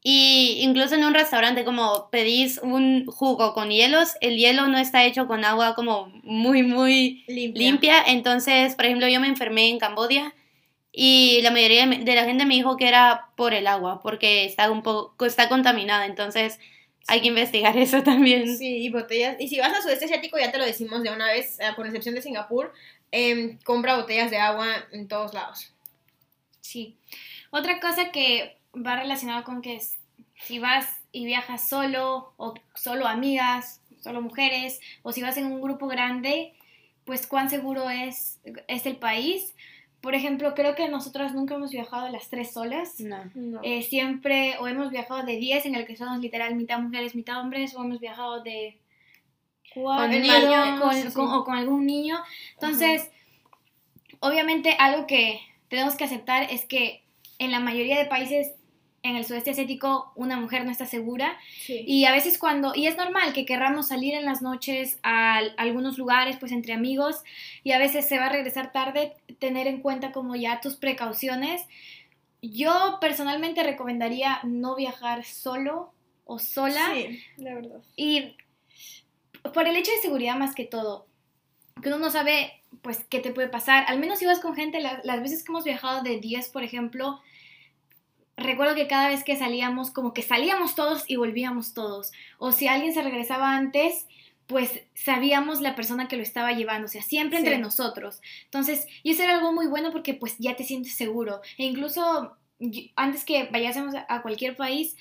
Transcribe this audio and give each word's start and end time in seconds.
y 0.01 0.59
incluso 0.61 0.95
en 0.95 1.03
un 1.03 1.13
restaurante 1.13 1.65
como 1.65 2.09
pedís 2.09 2.59
un 2.63 3.05
jugo 3.05 3.53
con 3.53 3.69
hielos, 3.69 4.13
el 4.21 4.37
hielo 4.37 4.67
no 4.67 4.77
está 4.77 5.03
hecho 5.03 5.27
con 5.27 5.43
agua 5.43 5.75
como 5.75 6.07
muy, 6.23 6.63
muy 6.63 7.25
limpia. 7.27 8.01
Entonces, 8.07 8.75
por 8.75 8.85
ejemplo, 8.85 9.09
yo 9.09 9.19
me 9.19 9.27
enfermé 9.27 9.69
en 9.69 9.77
Cambodia 9.77 10.33
y 10.93 11.41
la 11.43 11.51
mayoría 11.51 11.85
de 11.85 12.15
la 12.15 12.23
gente 12.23 12.45
me 12.45 12.55
dijo 12.55 12.77
que 12.77 12.87
era 12.87 13.27
por 13.35 13.53
el 13.53 13.67
agua, 13.67 14.01
porque 14.01 14.45
está 14.45 14.71
un 14.71 14.83
poco, 14.83 15.25
está 15.25 15.49
contaminada. 15.49 16.05
Entonces, 16.05 16.59
hay 17.07 17.19
que 17.21 17.27
investigar 17.27 17.77
eso 17.77 18.01
también. 18.01 18.57
Sí, 18.57 18.77
y 18.77 18.89
botellas. 18.89 19.35
Y 19.37 19.49
si 19.49 19.59
vas 19.59 19.73
a 19.73 19.81
sudeste 19.81 20.05
asiático, 20.05 20.37
ya 20.37 20.49
te 20.49 20.57
lo 20.57 20.65
decimos 20.65 21.03
de 21.03 21.09
una 21.11 21.27
vez, 21.27 21.57
con 21.75 21.85
eh, 21.85 21.89
excepción 21.89 22.15
de 22.15 22.21
Singapur, 22.21 22.71
em, 23.11 23.59
compra 23.65 23.97
botellas 23.97 24.31
de 24.31 24.37
agua 24.37 24.67
en 24.93 25.09
todos 25.09 25.33
lados. 25.33 25.73
Sí. 26.61 26.95
Otra 27.51 27.81
cosa 27.81 28.11
que 28.11 28.58
va 28.85 28.97
relacionado 28.97 29.43
con 29.43 29.61
que 29.61 29.79
si 30.35 30.59
vas 30.59 30.87
y 31.11 31.25
viajas 31.25 31.67
solo 31.67 32.33
o 32.37 32.53
solo 32.75 33.07
amigas, 33.07 33.81
solo 34.01 34.21
mujeres, 34.21 34.79
o 35.03 35.11
si 35.11 35.21
vas 35.21 35.37
en 35.37 35.47
un 35.47 35.61
grupo 35.61 35.87
grande, 35.87 36.53
pues 37.05 37.27
cuán 37.27 37.49
seguro 37.49 37.89
es, 37.89 38.39
es 38.67 38.85
el 38.85 38.97
país. 38.97 39.55
Por 40.01 40.15
ejemplo, 40.15 40.53
creo 40.53 40.75
que 40.75 40.87
nosotras 40.87 41.33
nunca 41.33 41.55
hemos 41.55 41.71
viajado 41.71 42.07
las 42.09 42.29
tres 42.29 42.53
solas. 42.53 42.99
No. 42.99 43.59
Eh, 43.63 43.83
siempre 43.83 44.55
o 44.59 44.67
hemos 44.67 44.91
viajado 44.91 45.25
de 45.25 45.35
10 45.35 45.65
en 45.65 45.75
el 45.75 45.85
que 45.85 45.97
somos 45.97 46.19
literal 46.19 46.55
mitad 46.55 46.79
mujeres, 46.79 47.15
mitad 47.15 47.41
hombres, 47.41 47.75
o 47.75 47.83
hemos 47.83 47.99
viajado 47.99 48.41
de 48.41 48.79
cuatro 49.73 50.17
con, 51.13 51.27
o 51.27 51.43
con 51.43 51.55
algún 51.55 51.85
niño. 51.85 52.17
Entonces, 52.53 53.09
obviamente 54.19 54.75
algo 54.79 55.05
que 55.05 55.41
tenemos 55.67 55.95
que 55.95 56.05
aceptar 56.05 56.47
es 56.49 56.65
que 56.65 57.03
en 57.39 57.51
la 57.51 57.59
mayoría 57.59 57.97
de 57.97 58.05
países 58.05 58.53
en 59.01 59.15
el 59.15 59.25
sudeste 59.25 59.51
asiático 59.51 60.11
una 60.15 60.37
mujer 60.37 60.65
no 60.65 60.71
está 60.71 60.85
segura. 60.85 61.37
Y 61.67 62.05
a 62.05 62.11
veces 62.11 62.37
cuando 62.37 62.73
y 62.75 62.87
es 62.87 62.97
normal 62.97 63.33
que 63.33 63.45
querramos 63.45 63.87
salir 63.87 64.13
en 64.13 64.25
las 64.25 64.41
noches 64.41 64.99
a, 65.03 65.37
algunos 65.57 65.97
lugares 65.97 66.37
pues 66.37 66.51
entre 66.51 66.73
amigos 66.73 67.23
y 67.63 67.71
a 67.71 67.77
veces 67.77 68.07
se 68.07 68.17
va 68.17 68.25
a 68.25 68.31
regresar 68.31 68.71
tarde 68.71 69.13
tener 69.39 69.67
en 69.67 69.81
cuenta 69.81 70.11
como 70.11 70.35
ya 70.35 70.61
tus 70.61 70.75
precauciones. 70.75 71.61
Yo 72.41 72.97
personalmente 73.01 73.63
recomendaría 73.63 74.39
no 74.43 74.75
viajar 74.75 75.25
solo 75.25 75.93
o 76.25 76.39
sola. 76.39 76.91
Sí, 76.93 77.19
la 77.37 77.55
verdad. 77.55 77.81
Y 77.95 78.35
por 79.53 79.67
el 79.67 79.75
hecho 79.75 79.91
de 79.91 79.97
seguridad 79.99 80.35
más 80.35 80.55
que 80.55 80.65
todo 80.65 81.07
que 81.81 81.87
uno 81.87 81.97
no 81.97 82.11
sabe 82.11 82.61
pues 82.81 83.05
qué 83.09 83.19
te 83.19 83.31
puede 83.31 83.47
pasar. 83.47 83.85
Al 83.87 83.99
menos 83.99 84.19
si 84.19 84.25
vas 84.25 84.39
con 84.39 84.55
gente 84.55 84.79
las, 84.79 85.03
las 85.05 85.21
veces 85.21 85.43
que 85.43 85.51
hemos 85.51 85.63
viajado 85.63 86.03
de 86.03 86.19
10 86.19 86.49
por 86.49 86.63
ejemplo 86.63 87.21
recuerdo 88.39 88.75
que 88.75 88.87
cada 88.87 89.09
vez 89.09 89.23
que 89.23 89.37
salíamos, 89.37 89.91
como 89.91 90.13
que 90.13 90.21
salíamos 90.21 90.75
todos 90.75 91.03
y 91.07 91.15
volvíamos 91.15 91.73
todos. 91.73 92.11
O 92.37 92.51
si 92.51 92.67
alguien 92.67 92.93
se 92.93 93.01
regresaba 93.01 93.55
antes, 93.55 94.05
pues 94.47 94.81
sabíamos 94.95 95.61
la 95.61 95.75
persona 95.75 96.07
que 96.07 96.17
lo 96.17 96.23
estaba 96.23 96.53
llevando, 96.53 96.85
o 96.85 96.89
sea, 96.89 97.03
siempre 97.03 97.37
entre 97.37 97.59
nosotros. 97.59 98.21
Entonces, 98.45 98.87
y 99.03 99.11
eso 99.11 99.23
era 99.23 99.35
algo 99.35 99.53
muy 99.53 99.67
bueno 99.67 99.91
porque 99.91 100.15
pues 100.15 100.37
ya 100.39 100.55
te 100.55 100.63
sientes 100.63 100.95
seguro. 100.95 101.41
E 101.57 101.65
incluso 101.65 102.35
antes 102.95 103.25
que 103.25 103.47
vayásemos 103.51 103.93
a 104.07 104.21
cualquier 104.21 104.55
país, 104.55 104.95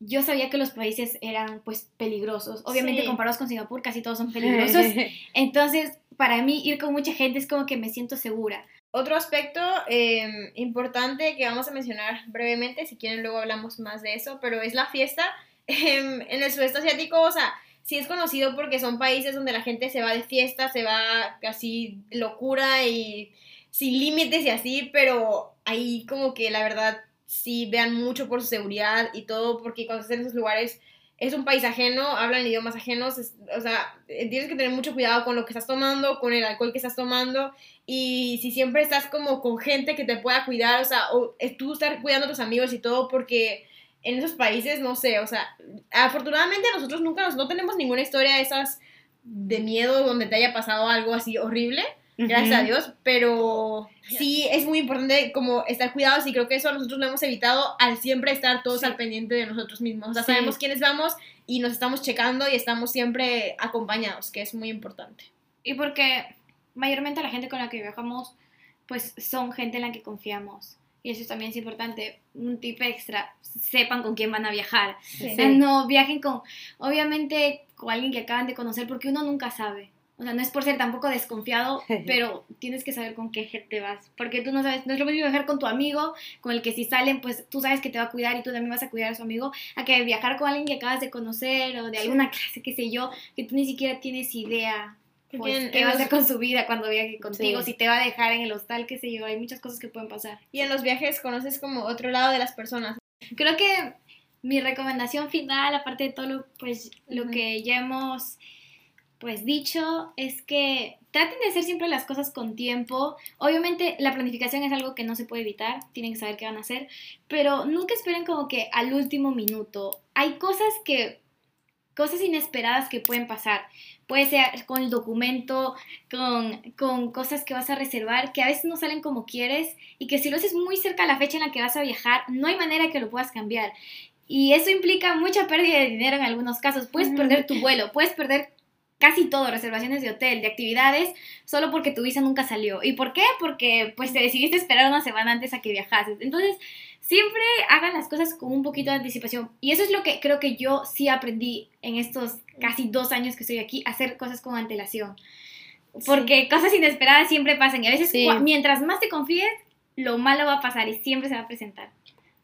yo 0.00 0.22
sabía 0.22 0.50
que 0.50 0.58
los 0.58 0.70
países 0.70 1.18
eran 1.20 1.60
pues 1.64 1.88
peligrosos. 1.98 2.62
Obviamente 2.64 3.04
comparados 3.04 3.36
con 3.38 3.48
Singapur, 3.48 3.82
casi 3.82 4.02
todos 4.02 4.18
son 4.18 4.32
peligrosos. 4.32 4.86
Entonces, 5.34 5.98
para 6.16 6.42
mí 6.42 6.62
ir 6.64 6.78
con 6.78 6.92
mucha 6.92 7.12
gente 7.12 7.38
es 7.38 7.46
como 7.46 7.66
que 7.66 7.76
me 7.76 7.90
siento 7.90 8.16
segura. 8.16 8.66
Otro 8.92 9.14
aspecto 9.14 9.60
em, 9.86 10.50
importante 10.56 11.36
que 11.36 11.44
vamos 11.44 11.68
a 11.68 11.72
mencionar 11.72 12.24
brevemente, 12.26 12.86
si 12.86 12.96
quieren 12.96 13.22
luego 13.22 13.38
hablamos 13.38 13.78
más 13.78 14.02
de 14.02 14.14
eso, 14.14 14.38
pero 14.40 14.60
es 14.62 14.74
la 14.74 14.86
fiesta 14.86 15.24
em, 15.66 16.22
en 16.22 16.42
el 16.42 16.50
sudeste 16.50 16.78
asiático, 16.78 17.20
o 17.20 17.30
sea, 17.30 17.52
sí 17.82 17.98
es 17.98 18.08
conocido 18.08 18.56
porque 18.56 18.80
son 18.80 18.98
países 18.98 19.34
donde 19.34 19.52
la 19.52 19.62
gente 19.62 19.90
se 19.90 20.02
va 20.02 20.12
de 20.12 20.22
fiesta, 20.22 20.72
se 20.72 20.82
va 20.82 21.38
así 21.46 21.98
locura 22.10 22.84
y 22.86 23.32
sin 23.70 23.98
límites 23.98 24.42
y 24.42 24.50
así, 24.50 24.90
pero 24.92 25.54
ahí 25.64 26.04
como 26.06 26.34
que 26.34 26.50
la 26.50 26.62
verdad 26.62 27.00
sí 27.26 27.68
vean 27.70 27.94
mucho 27.94 28.28
por 28.28 28.42
su 28.42 28.48
seguridad 28.48 29.10
y 29.14 29.22
todo, 29.22 29.62
porque 29.62 29.86
cuando 29.86 30.02
estás 30.02 30.16
en 30.16 30.22
esos 30.22 30.34
lugares 30.34 30.80
es 31.20 31.34
un 31.34 31.44
país 31.44 31.62
ajeno, 31.64 32.16
hablan 32.16 32.46
idiomas 32.46 32.74
ajenos, 32.74 33.14
o 33.54 33.60
sea, 33.60 33.94
tienes 34.06 34.48
que 34.48 34.56
tener 34.56 34.70
mucho 34.70 34.94
cuidado 34.94 35.22
con 35.22 35.36
lo 35.36 35.44
que 35.44 35.52
estás 35.52 35.66
tomando, 35.66 36.18
con 36.18 36.32
el 36.32 36.42
alcohol 36.44 36.72
que 36.72 36.78
estás 36.78 36.96
tomando, 36.96 37.54
y 37.84 38.38
si 38.40 38.50
siempre 38.50 38.80
estás 38.80 39.04
como 39.04 39.42
con 39.42 39.58
gente 39.58 39.94
que 39.94 40.06
te 40.06 40.16
pueda 40.16 40.46
cuidar, 40.46 40.80
o 40.80 40.84
sea, 40.86 41.12
o 41.12 41.36
tú 41.58 41.74
estar 41.74 42.00
cuidando 42.00 42.24
a 42.24 42.30
tus 42.30 42.40
amigos 42.40 42.72
y 42.72 42.78
todo, 42.78 43.08
porque 43.08 43.66
en 44.02 44.16
esos 44.16 44.32
países, 44.32 44.80
no 44.80 44.96
sé, 44.96 45.18
o 45.20 45.26
sea, 45.26 45.46
afortunadamente 45.90 46.66
nosotros 46.74 47.02
nunca 47.02 47.22
nos, 47.22 47.36
no 47.36 47.48
tenemos 47.48 47.76
ninguna 47.76 48.00
historia 48.00 48.36
de 48.36 48.40
esas 48.40 48.80
de 49.22 49.58
miedo 49.58 50.02
donde 50.06 50.24
te 50.24 50.36
haya 50.36 50.54
pasado 50.54 50.88
algo 50.88 51.12
así 51.12 51.36
horrible, 51.36 51.84
gracias 52.28 52.60
a 52.60 52.62
Dios, 52.62 52.92
pero 53.02 53.88
sí 54.08 54.46
es 54.50 54.64
muy 54.66 54.78
importante 54.78 55.32
como 55.32 55.64
estar 55.66 55.92
cuidados 55.92 56.26
y 56.26 56.32
creo 56.32 56.48
que 56.48 56.56
eso 56.56 56.72
nosotros 56.72 56.98
lo 56.98 57.06
hemos 57.06 57.22
evitado 57.22 57.76
al 57.78 57.98
siempre 57.98 58.32
estar 58.32 58.62
todos 58.62 58.84
al 58.84 58.96
pendiente 58.96 59.34
de 59.34 59.46
nosotros 59.46 59.80
mismos. 59.80 60.10
O 60.10 60.14
sea, 60.14 60.22
sabemos 60.22 60.58
quiénes 60.58 60.80
vamos 60.80 61.14
y 61.46 61.60
nos 61.60 61.72
estamos 61.72 62.02
checando 62.02 62.48
y 62.48 62.54
estamos 62.54 62.92
siempre 62.92 63.56
acompañados, 63.58 64.30
que 64.30 64.42
es 64.42 64.54
muy 64.54 64.68
importante. 64.68 65.24
Y 65.62 65.74
porque 65.74 66.26
mayormente 66.74 67.22
la 67.22 67.30
gente 67.30 67.48
con 67.48 67.58
la 67.58 67.68
que 67.68 67.82
viajamos 67.82 68.34
pues 68.90 69.14
son 69.18 69.52
gente 69.52 69.76
en 69.76 69.82
la 69.82 69.92
que 69.92 70.02
confiamos. 70.02 70.76
Y 71.04 71.12
eso 71.12 71.24
también 71.26 71.52
es 71.52 71.56
importante, 71.56 72.18
un 72.34 72.58
tip 72.58 72.82
extra, 72.82 73.34
sepan 73.40 74.02
con 74.02 74.16
quién 74.16 74.32
van 74.32 74.44
a 74.44 74.50
viajar. 74.50 74.96
no 75.48 75.86
viajen 75.86 76.20
con, 76.20 76.42
obviamente, 76.78 77.62
con 77.76 77.90
alguien 77.90 78.12
que 78.12 78.18
acaban 78.18 78.48
de 78.48 78.54
conocer, 78.54 78.88
porque 78.88 79.08
uno 79.08 79.22
nunca 79.22 79.52
sabe. 79.52 79.90
O 80.20 80.22
sea, 80.22 80.34
no 80.34 80.42
es 80.42 80.50
por 80.50 80.62
ser 80.62 80.76
tampoco 80.76 81.08
desconfiado, 81.08 81.82
pero 82.06 82.44
tienes 82.58 82.84
que 82.84 82.92
saber 82.92 83.14
con 83.14 83.32
qué 83.32 83.44
gente 83.44 83.80
vas. 83.80 84.10
Porque 84.18 84.42
tú 84.42 84.52
no 84.52 84.62
sabes, 84.62 84.86
no 84.86 84.92
es 84.92 84.98
lo 84.98 85.06
mismo 85.06 85.22
viajar 85.22 85.46
con 85.46 85.58
tu 85.58 85.66
amigo, 85.66 86.14
con 86.42 86.52
el 86.52 86.60
que 86.60 86.72
si 86.72 86.84
salen, 86.84 87.22
pues 87.22 87.48
tú 87.48 87.62
sabes 87.62 87.80
que 87.80 87.88
te 87.88 87.98
va 87.98 88.04
a 88.04 88.10
cuidar 88.10 88.36
y 88.36 88.42
tú 88.42 88.52
también 88.52 88.68
vas 88.68 88.82
a 88.82 88.90
cuidar 88.90 89.12
a 89.12 89.14
su 89.14 89.22
amigo, 89.22 89.50
a 89.76 89.84
que 89.86 90.04
viajar 90.04 90.36
con 90.36 90.48
alguien 90.48 90.66
que 90.66 90.74
acabas 90.74 91.00
de 91.00 91.08
conocer 91.08 91.78
o 91.80 91.90
de 91.90 91.98
alguna 91.98 92.30
clase, 92.30 92.60
qué 92.62 92.74
sé 92.74 92.90
yo, 92.90 93.10
que 93.34 93.44
tú 93.44 93.54
ni 93.54 93.64
siquiera 93.64 94.00
tienes 94.00 94.34
idea. 94.34 94.96
Pues, 95.36 95.70
qué 95.70 95.84
va 95.84 95.92
a 95.92 95.94
hacer 95.94 96.08
con 96.08 96.26
su 96.26 96.38
vida 96.38 96.66
cuando 96.66 96.90
viaje 96.90 97.18
contigo, 97.20 97.62
si 97.62 97.72
te 97.72 97.86
va 97.86 98.00
a 98.00 98.04
dejar 98.04 98.32
en 98.32 98.42
el 98.42 98.52
hostal, 98.52 98.86
qué 98.86 98.98
sé 98.98 99.12
yo, 99.12 99.24
hay 99.24 99.38
muchas 99.38 99.60
cosas 99.60 99.78
que 99.78 99.86
pueden 99.86 100.08
pasar. 100.08 100.40
Y 100.50 100.60
en 100.60 100.68
los 100.68 100.82
viajes 100.82 101.20
conoces 101.20 101.60
como 101.60 101.84
otro 101.84 102.10
lado 102.10 102.32
de 102.32 102.38
las 102.38 102.52
personas. 102.52 102.98
Creo 103.36 103.56
que 103.56 103.94
mi 104.42 104.60
recomendación 104.60 105.30
final, 105.30 105.72
aparte 105.74 106.04
de 106.04 106.10
todo 106.10 106.26
lo, 106.26 106.46
pues, 106.58 106.90
lo 107.08 107.30
que 107.30 107.62
ya 107.62 107.78
hemos 107.78 108.38
pues 109.20 109.44
dicho 109.44 110.12
es 110.16 110.40
que 110.42 110.98
traten 111.10 111.38
de 111.40 111.48
hacer 111.50 111.62
siempre 111.62 111.88
las 111.88 112.04
cosas 112.04 112.32
con 112.32 112.56
tiempo. 112.56 113.16
Obviamente 113.38 113.96
la 114.00 114.14
planificación 114.14 114.62
es 114.64 114.72
algo 114.72 114.94
que 114.94 115.04
no 115.04 115.14
se 115.14 115.26
puede 115.26 115.42
evitar, 115.42 115.80
tienen 115.92 116.14
que 116.14 116.18
saber 116.18 116.38
qué 116.38 116.46
van 116.46 116.56
a 116.56 116.60
hacer, 116.60 116.88
pero 117.28 117.66
nunca 117.66 117.94
esperen 117.94 118.24
como 118.24 118.48
que 118.48 118.68
al 118.72 118.94
último 118.94 119.30
minuto. 119.30 120.00
Hay 120.14 120.38
cosas 120.38 120.72
que 120.84 121.20
cosas 121.94 122.22
inesperadas 122.22 122.88
que 122.88 123.00
pueden 123.00 123.26
pasar. 123.26 123.60
Puede 124.06 124.24
ser 124.24 124.64
con 124.64 124.80
el 124.80 124.88
documento, 124.88 125.74
con, 126.10 126.72
con, 126.78 127.12
cosas 127.12 127.44
que 127.44 127.52
vas 127.52 127.68
a 127.68 127.74
reservar, 127.74 128.32
que 128.32 128.42
a 128.42 128.46
veces 128.46 128.64
no 128.64 128.78
salen 128.78 129.02
como 129.02 129.26
quieres 129.26 129.76
y 129.98 130.06
que 130.06 130.18
si 130.18 130.30
lo 130.30 130.36
haces 130.36 130.54
muy 130.54 130.78
cerca 130.78 131.04
a 131.04 131.06
la 131.06 131.18
fecha 131.18 131.36
en 131.36 131.44
la 131.44 131.52
que 131.52 131.60
vas 131.60 131.76
a 131.76 131.82
viajar, 131.82 132.22
no 132.28 132.48
hay 132.48 132.56
manera 132.56 132.90
que 132.90 133.00
lo 133.00 133.10
puedas 133.10 133.32
cambiar. 133.32 133.72
Y 134.26 134.54
eso 134.54 134.70
implica 134.70 135.14
mucha 135.16 135.46
pérdida 135.46 135.78
de 135.80 135.90
dinero 135.90 136.16
en 136.16 136.22
algunos 136.22 136.58
casos. 136.60 136.86
Puedes 136.86 137.10
perder 137.10 137.46
tu 137.46 137.60
vuelo, 137.60 137.92
puedes 137.92 138.12
perder 138.12 138.54
casi 139.00 139.24
todo, 139.24 139.50
reservaciones 139.50 140.02
de 140.02 140.10
hotel, 140.10 140.42
de 140.42 140.46
actividades, 140.46 141.08
solo 141.46 141.70
porque 141.70 141.90
tu 141.90 142.02
visa 142.02 142.20
nunca 142.20 142.44
salió. 142.44 142.82
¿Y 142.82 142.92
por 142.92 143.12
qué? 143.14 143.24
Porque 143.40 143.94
pues 143.96 144.12
te 144.12 144.20
decidiste 144.20 144.56
esperar 144.56 144.86
una 144.86 145.02
semana 145.02 145.32
antes 145.32 145.54
a 145.54 145.60
que 145.60 145.72
viajases. 145.72 146.18
Entonces, 146.20 146.56
siempre 147.00 147.42
hagan 147.70 147.94
las 147.94 148.08
cosas 148.08 148.34
con 148.34 148.52
un 148.52 148.62
poquito 148.62 148.90
de 148.90 148.98
anticipación. 148.98 149.50
Y 149.60 149.72
eso 149.72 149.82
es 149.82 149.90
lo 149.90 150.02
que 150.02 150.20
creo 150.20 150.38
que 150.38 150.54
yo 150.54 150.84
sí 150.84 151.08
aprendí 151.08 151.70
en 151.80 151.96
estos 151.96 152.36
casi 152.60 152.88
dos 152.88 153.10
años 153.10 153.36
que 153.36 153.42
estoy 153.42 153.58
aquí, 153.58 153.82
hacer 153.86 154.18
cosas 154.18 154.42
con 154.42 154.54
antelación. 154.54 155.16
Porque 156.04 156.48
cosas 156.48 156.72
inesperadas 156.74 157.28
siempre 157.28 157.56
pasan 157.56 157.82
y 157.82 157.88
a 157.88 157.90
veces 157.90 158.12
mientras 158.42 158.82
más 158.82 159.00
te 159.00 159.08
confíes, 159.08 159.50
lo 159.96 160.18
malo 160.18 160.44
va 160.44 160.54
a 160.54 160.60
pasar 160.60 160.88
y 160.88 160.98
siempre 160.98 161.28
se 161.28 161.34
va 161.34 161.40
a 161.40 161.48
presentar. 161.48 161.90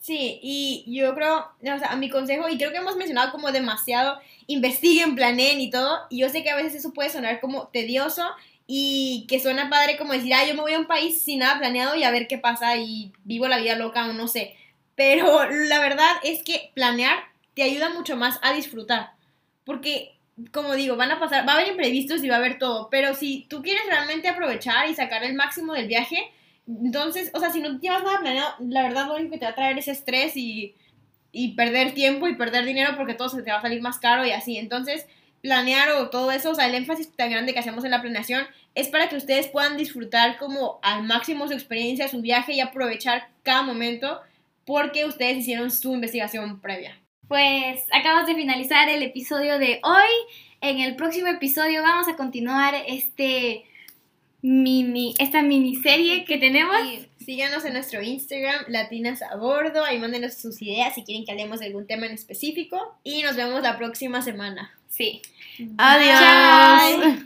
Sí, 0.01 0.39
y 0.43 0.85
yo 0.87 1.15
creo, 1.15 1.39
o 1.39 1.79
sea, 1.79 1.91
a 1.91 1.97
mi 1.97 2.09
consejo, 2.09 2.49
y 2.49 2.59
creo 2.59 2.71
que 2.71 2.77
hemos 2.77 2.97
mencionado 2.97 3.33
como 3.33 3.51
demasiado, 3.51 4.21
investiguen, 4.47 5.17
planeen 5.17 5.61
y 5.61 5.71
todo, 5.71 5.99
y 6.11 6.19
yo 6.21 6.29
sé 6.29 6.43
que 6.43 6.51
a 6.51 6.57
veces 6.57 6.77
eso 6.77 6.93
puede 6.93 7.11
sonar 7.11 7.41
como 7.41 7.69
tedioso 7.69 8.23
y 8.67 9.27
que 9.29 9.41
suena 9.41 9.71
padre 9.71 9.97
como 9.97 10.13
decir, 10.13 10.35
ah, 10.35 10.45
yo 10.47 10.55
me 10.55 10.61
voy 10.61 10.75
a 10.75 10.79
un 10.79 10.87
país 10.87 11.23
sin 11.23 11.41
nada 11.41 11.59
planeado 11.59 11.95
y 11.97 12.03
a 12.03 12.11
ver 12.11 12.27
qué 12.27 12.39
pasa 12.39 12.77
y 12.77 13.13
vivo 13.25 13.47
la 13.49 13.59
vida 13.59 13.77
loca 13.77 14.07
o 14.07 14.13
no 14.13 14.29
sé. 14.29 14.55
Pero 14.97 15.49
la 15.51 15.81
verdad 15.81 16.11
es 16.25 16.43
que 16.43 16.71
planear 16.75 17.19
te 17.55 17.63
ayuda 17.63 17.91
mucho 17.91 18.17
más 18.17 18.39
a 18.43 18.53
disfrutar. 18.53 19.13
Porque, 19.65 20.17
como 20.53 20.75
digo, 20.75 20.97
van 20.97 21.11
a 21.11 21.21
pasar, 21.21 21.47
va 21.49 21.53
a 21.53 21.57
haber 21.57 21.69
imprevistos 21.69 22.23
y 22.23 22.29
va 22.29 22.37
a 22.37 22.39
haber 22.39 22.59
todo. 22.59 22.89
Pero 22.91 23.15
si 23.15 23.47
tú 23.49 23.63
quieres 23.63 23.87
realmente 23.87 24.29
aprovechar 24.29 24.89
y 24.89 24.95
sacar 24.95 25.25
el 25.25 25.35
máximo 25.35 25.73
del 25.73 25.89
viaje, 25.89 26.31
entonces, 26.67 27.31
o 27.33 27.39
sea, 27.39 27.51
si 27.51 27.61
no 27.61 27.79
llevas 27.79 28.03
nada 28.03 28.21
planeado, 28.21 28.55
la 28.61 28.83
verdad 28.83 29.07
lo 29.07 29.15
único 29.15 29.33
que 29.33 29.39
te 29.39 29.45
va 29.45 29.53
a 29.53 29.55
traer 29.55 29.79
es 29.79 29.89
estrés 29.89 30.37
y, 30.37 30.75
y 31.33 31.55
perder 31.55 31.95
tiempo 31.95 32.27
y 32.27 32.35
perder 32.35 32.65
dinero 32.65 32.95
porque 32.97 33.15
todo 33.15 33.29
se 33.29 33.43
te 33.43 33.51
va 33.51 33.59
a 33.59 33.63
salir 33.63 33.81
más 33.83 33.99
caro 33.99 34.25
y 34.25 34.33
así. 34.33 34.59
Entonces, 34.59 35.07
planear 35.43 35.91
o 35.93 36.11
todo 36.11 36.33
eso, 36.33 36.51
o 36.51 36.55
sea, 36.55 36.67
el 36.67 36.75
énfasis 36.75 37.15
tan 37.15 37.31
grande 37.31 37.53
que 37.53 37.61
hacemos 37.61 37.85
en 37.85 37.93
la 37.93 38.03
planeación 38.03 38.45
es 38.75 38.89
para 38.89 39.09
que 39.09 39.17
ustedes 39.17 39.47
puedan 39.47 39.77
disfrutar 39.77 40.39
como 40.39 40.81
al 40.83 41.05
máximo 41.05 41.47
su 41.47 41.55
experiencia, 41.55 42.09
su 42.09 42.21
viaje 42.21 42.55
y 42.55 42.61
aprovechar 42.61 43.29
cada 43.43 43.63
momento 43.63 44.21
porque 44.65 45.05
ustedes 45.05 45.39
hicieron 45.39 45.71
su 45.71 45.95
investigación 45.95 46.61
previa. 46.61 47.01
Pues 47.29 47.85
acabamos 47.93 48.27
de 48.27 48.35
finalizar 48.35 48.89
el 48.89 49.03
episodio 49.03 49.59
de 49.59 49.81
hoy. 49.83 50.11
En 50.61 50.81
el 50.81 50.97
próximo 50.97 51.29
episodio 51.29 51.83
vamos 51.83 52.09
a 52.09 52.17
continuar 52.17 52.75
este 52.87 53.65
mini, 54.47 55.15
esta 55.19 55.43
miniserie 55.43 56.25
que 56.25 56.39
tenemos. 56.39 56.77
síganos 57.25 57.65
en 57.65 57.73
nuestro 57.73 58.01
Instagram, 58.01 58.67
Latinas 58.69 59.21
a 59.21 59.35
Bordo. 59.35 59.85
Ahí 59.85 59.99
mándenos 59.99 60.35
sus 60.35 60.63
ideas 60.63 60.95
si 60.95 61.03
quieren 61.03 61.25
que 61.25 61.33
hablemos 61.33 61.59
de 61.59 61.67
algún 61.67 61.89
tema 61.89 62.07
en 62.07 62.13
específico. 62.13 62.97
Y 63.03 63.23
nos 63.23 63.35
vemos 63.35 63.63
la 63.63 63.77
próxima 63.77 64.23
semana. 64.23 64.73
Sí. 64.89 65.21
Adiós. 65.77 67.19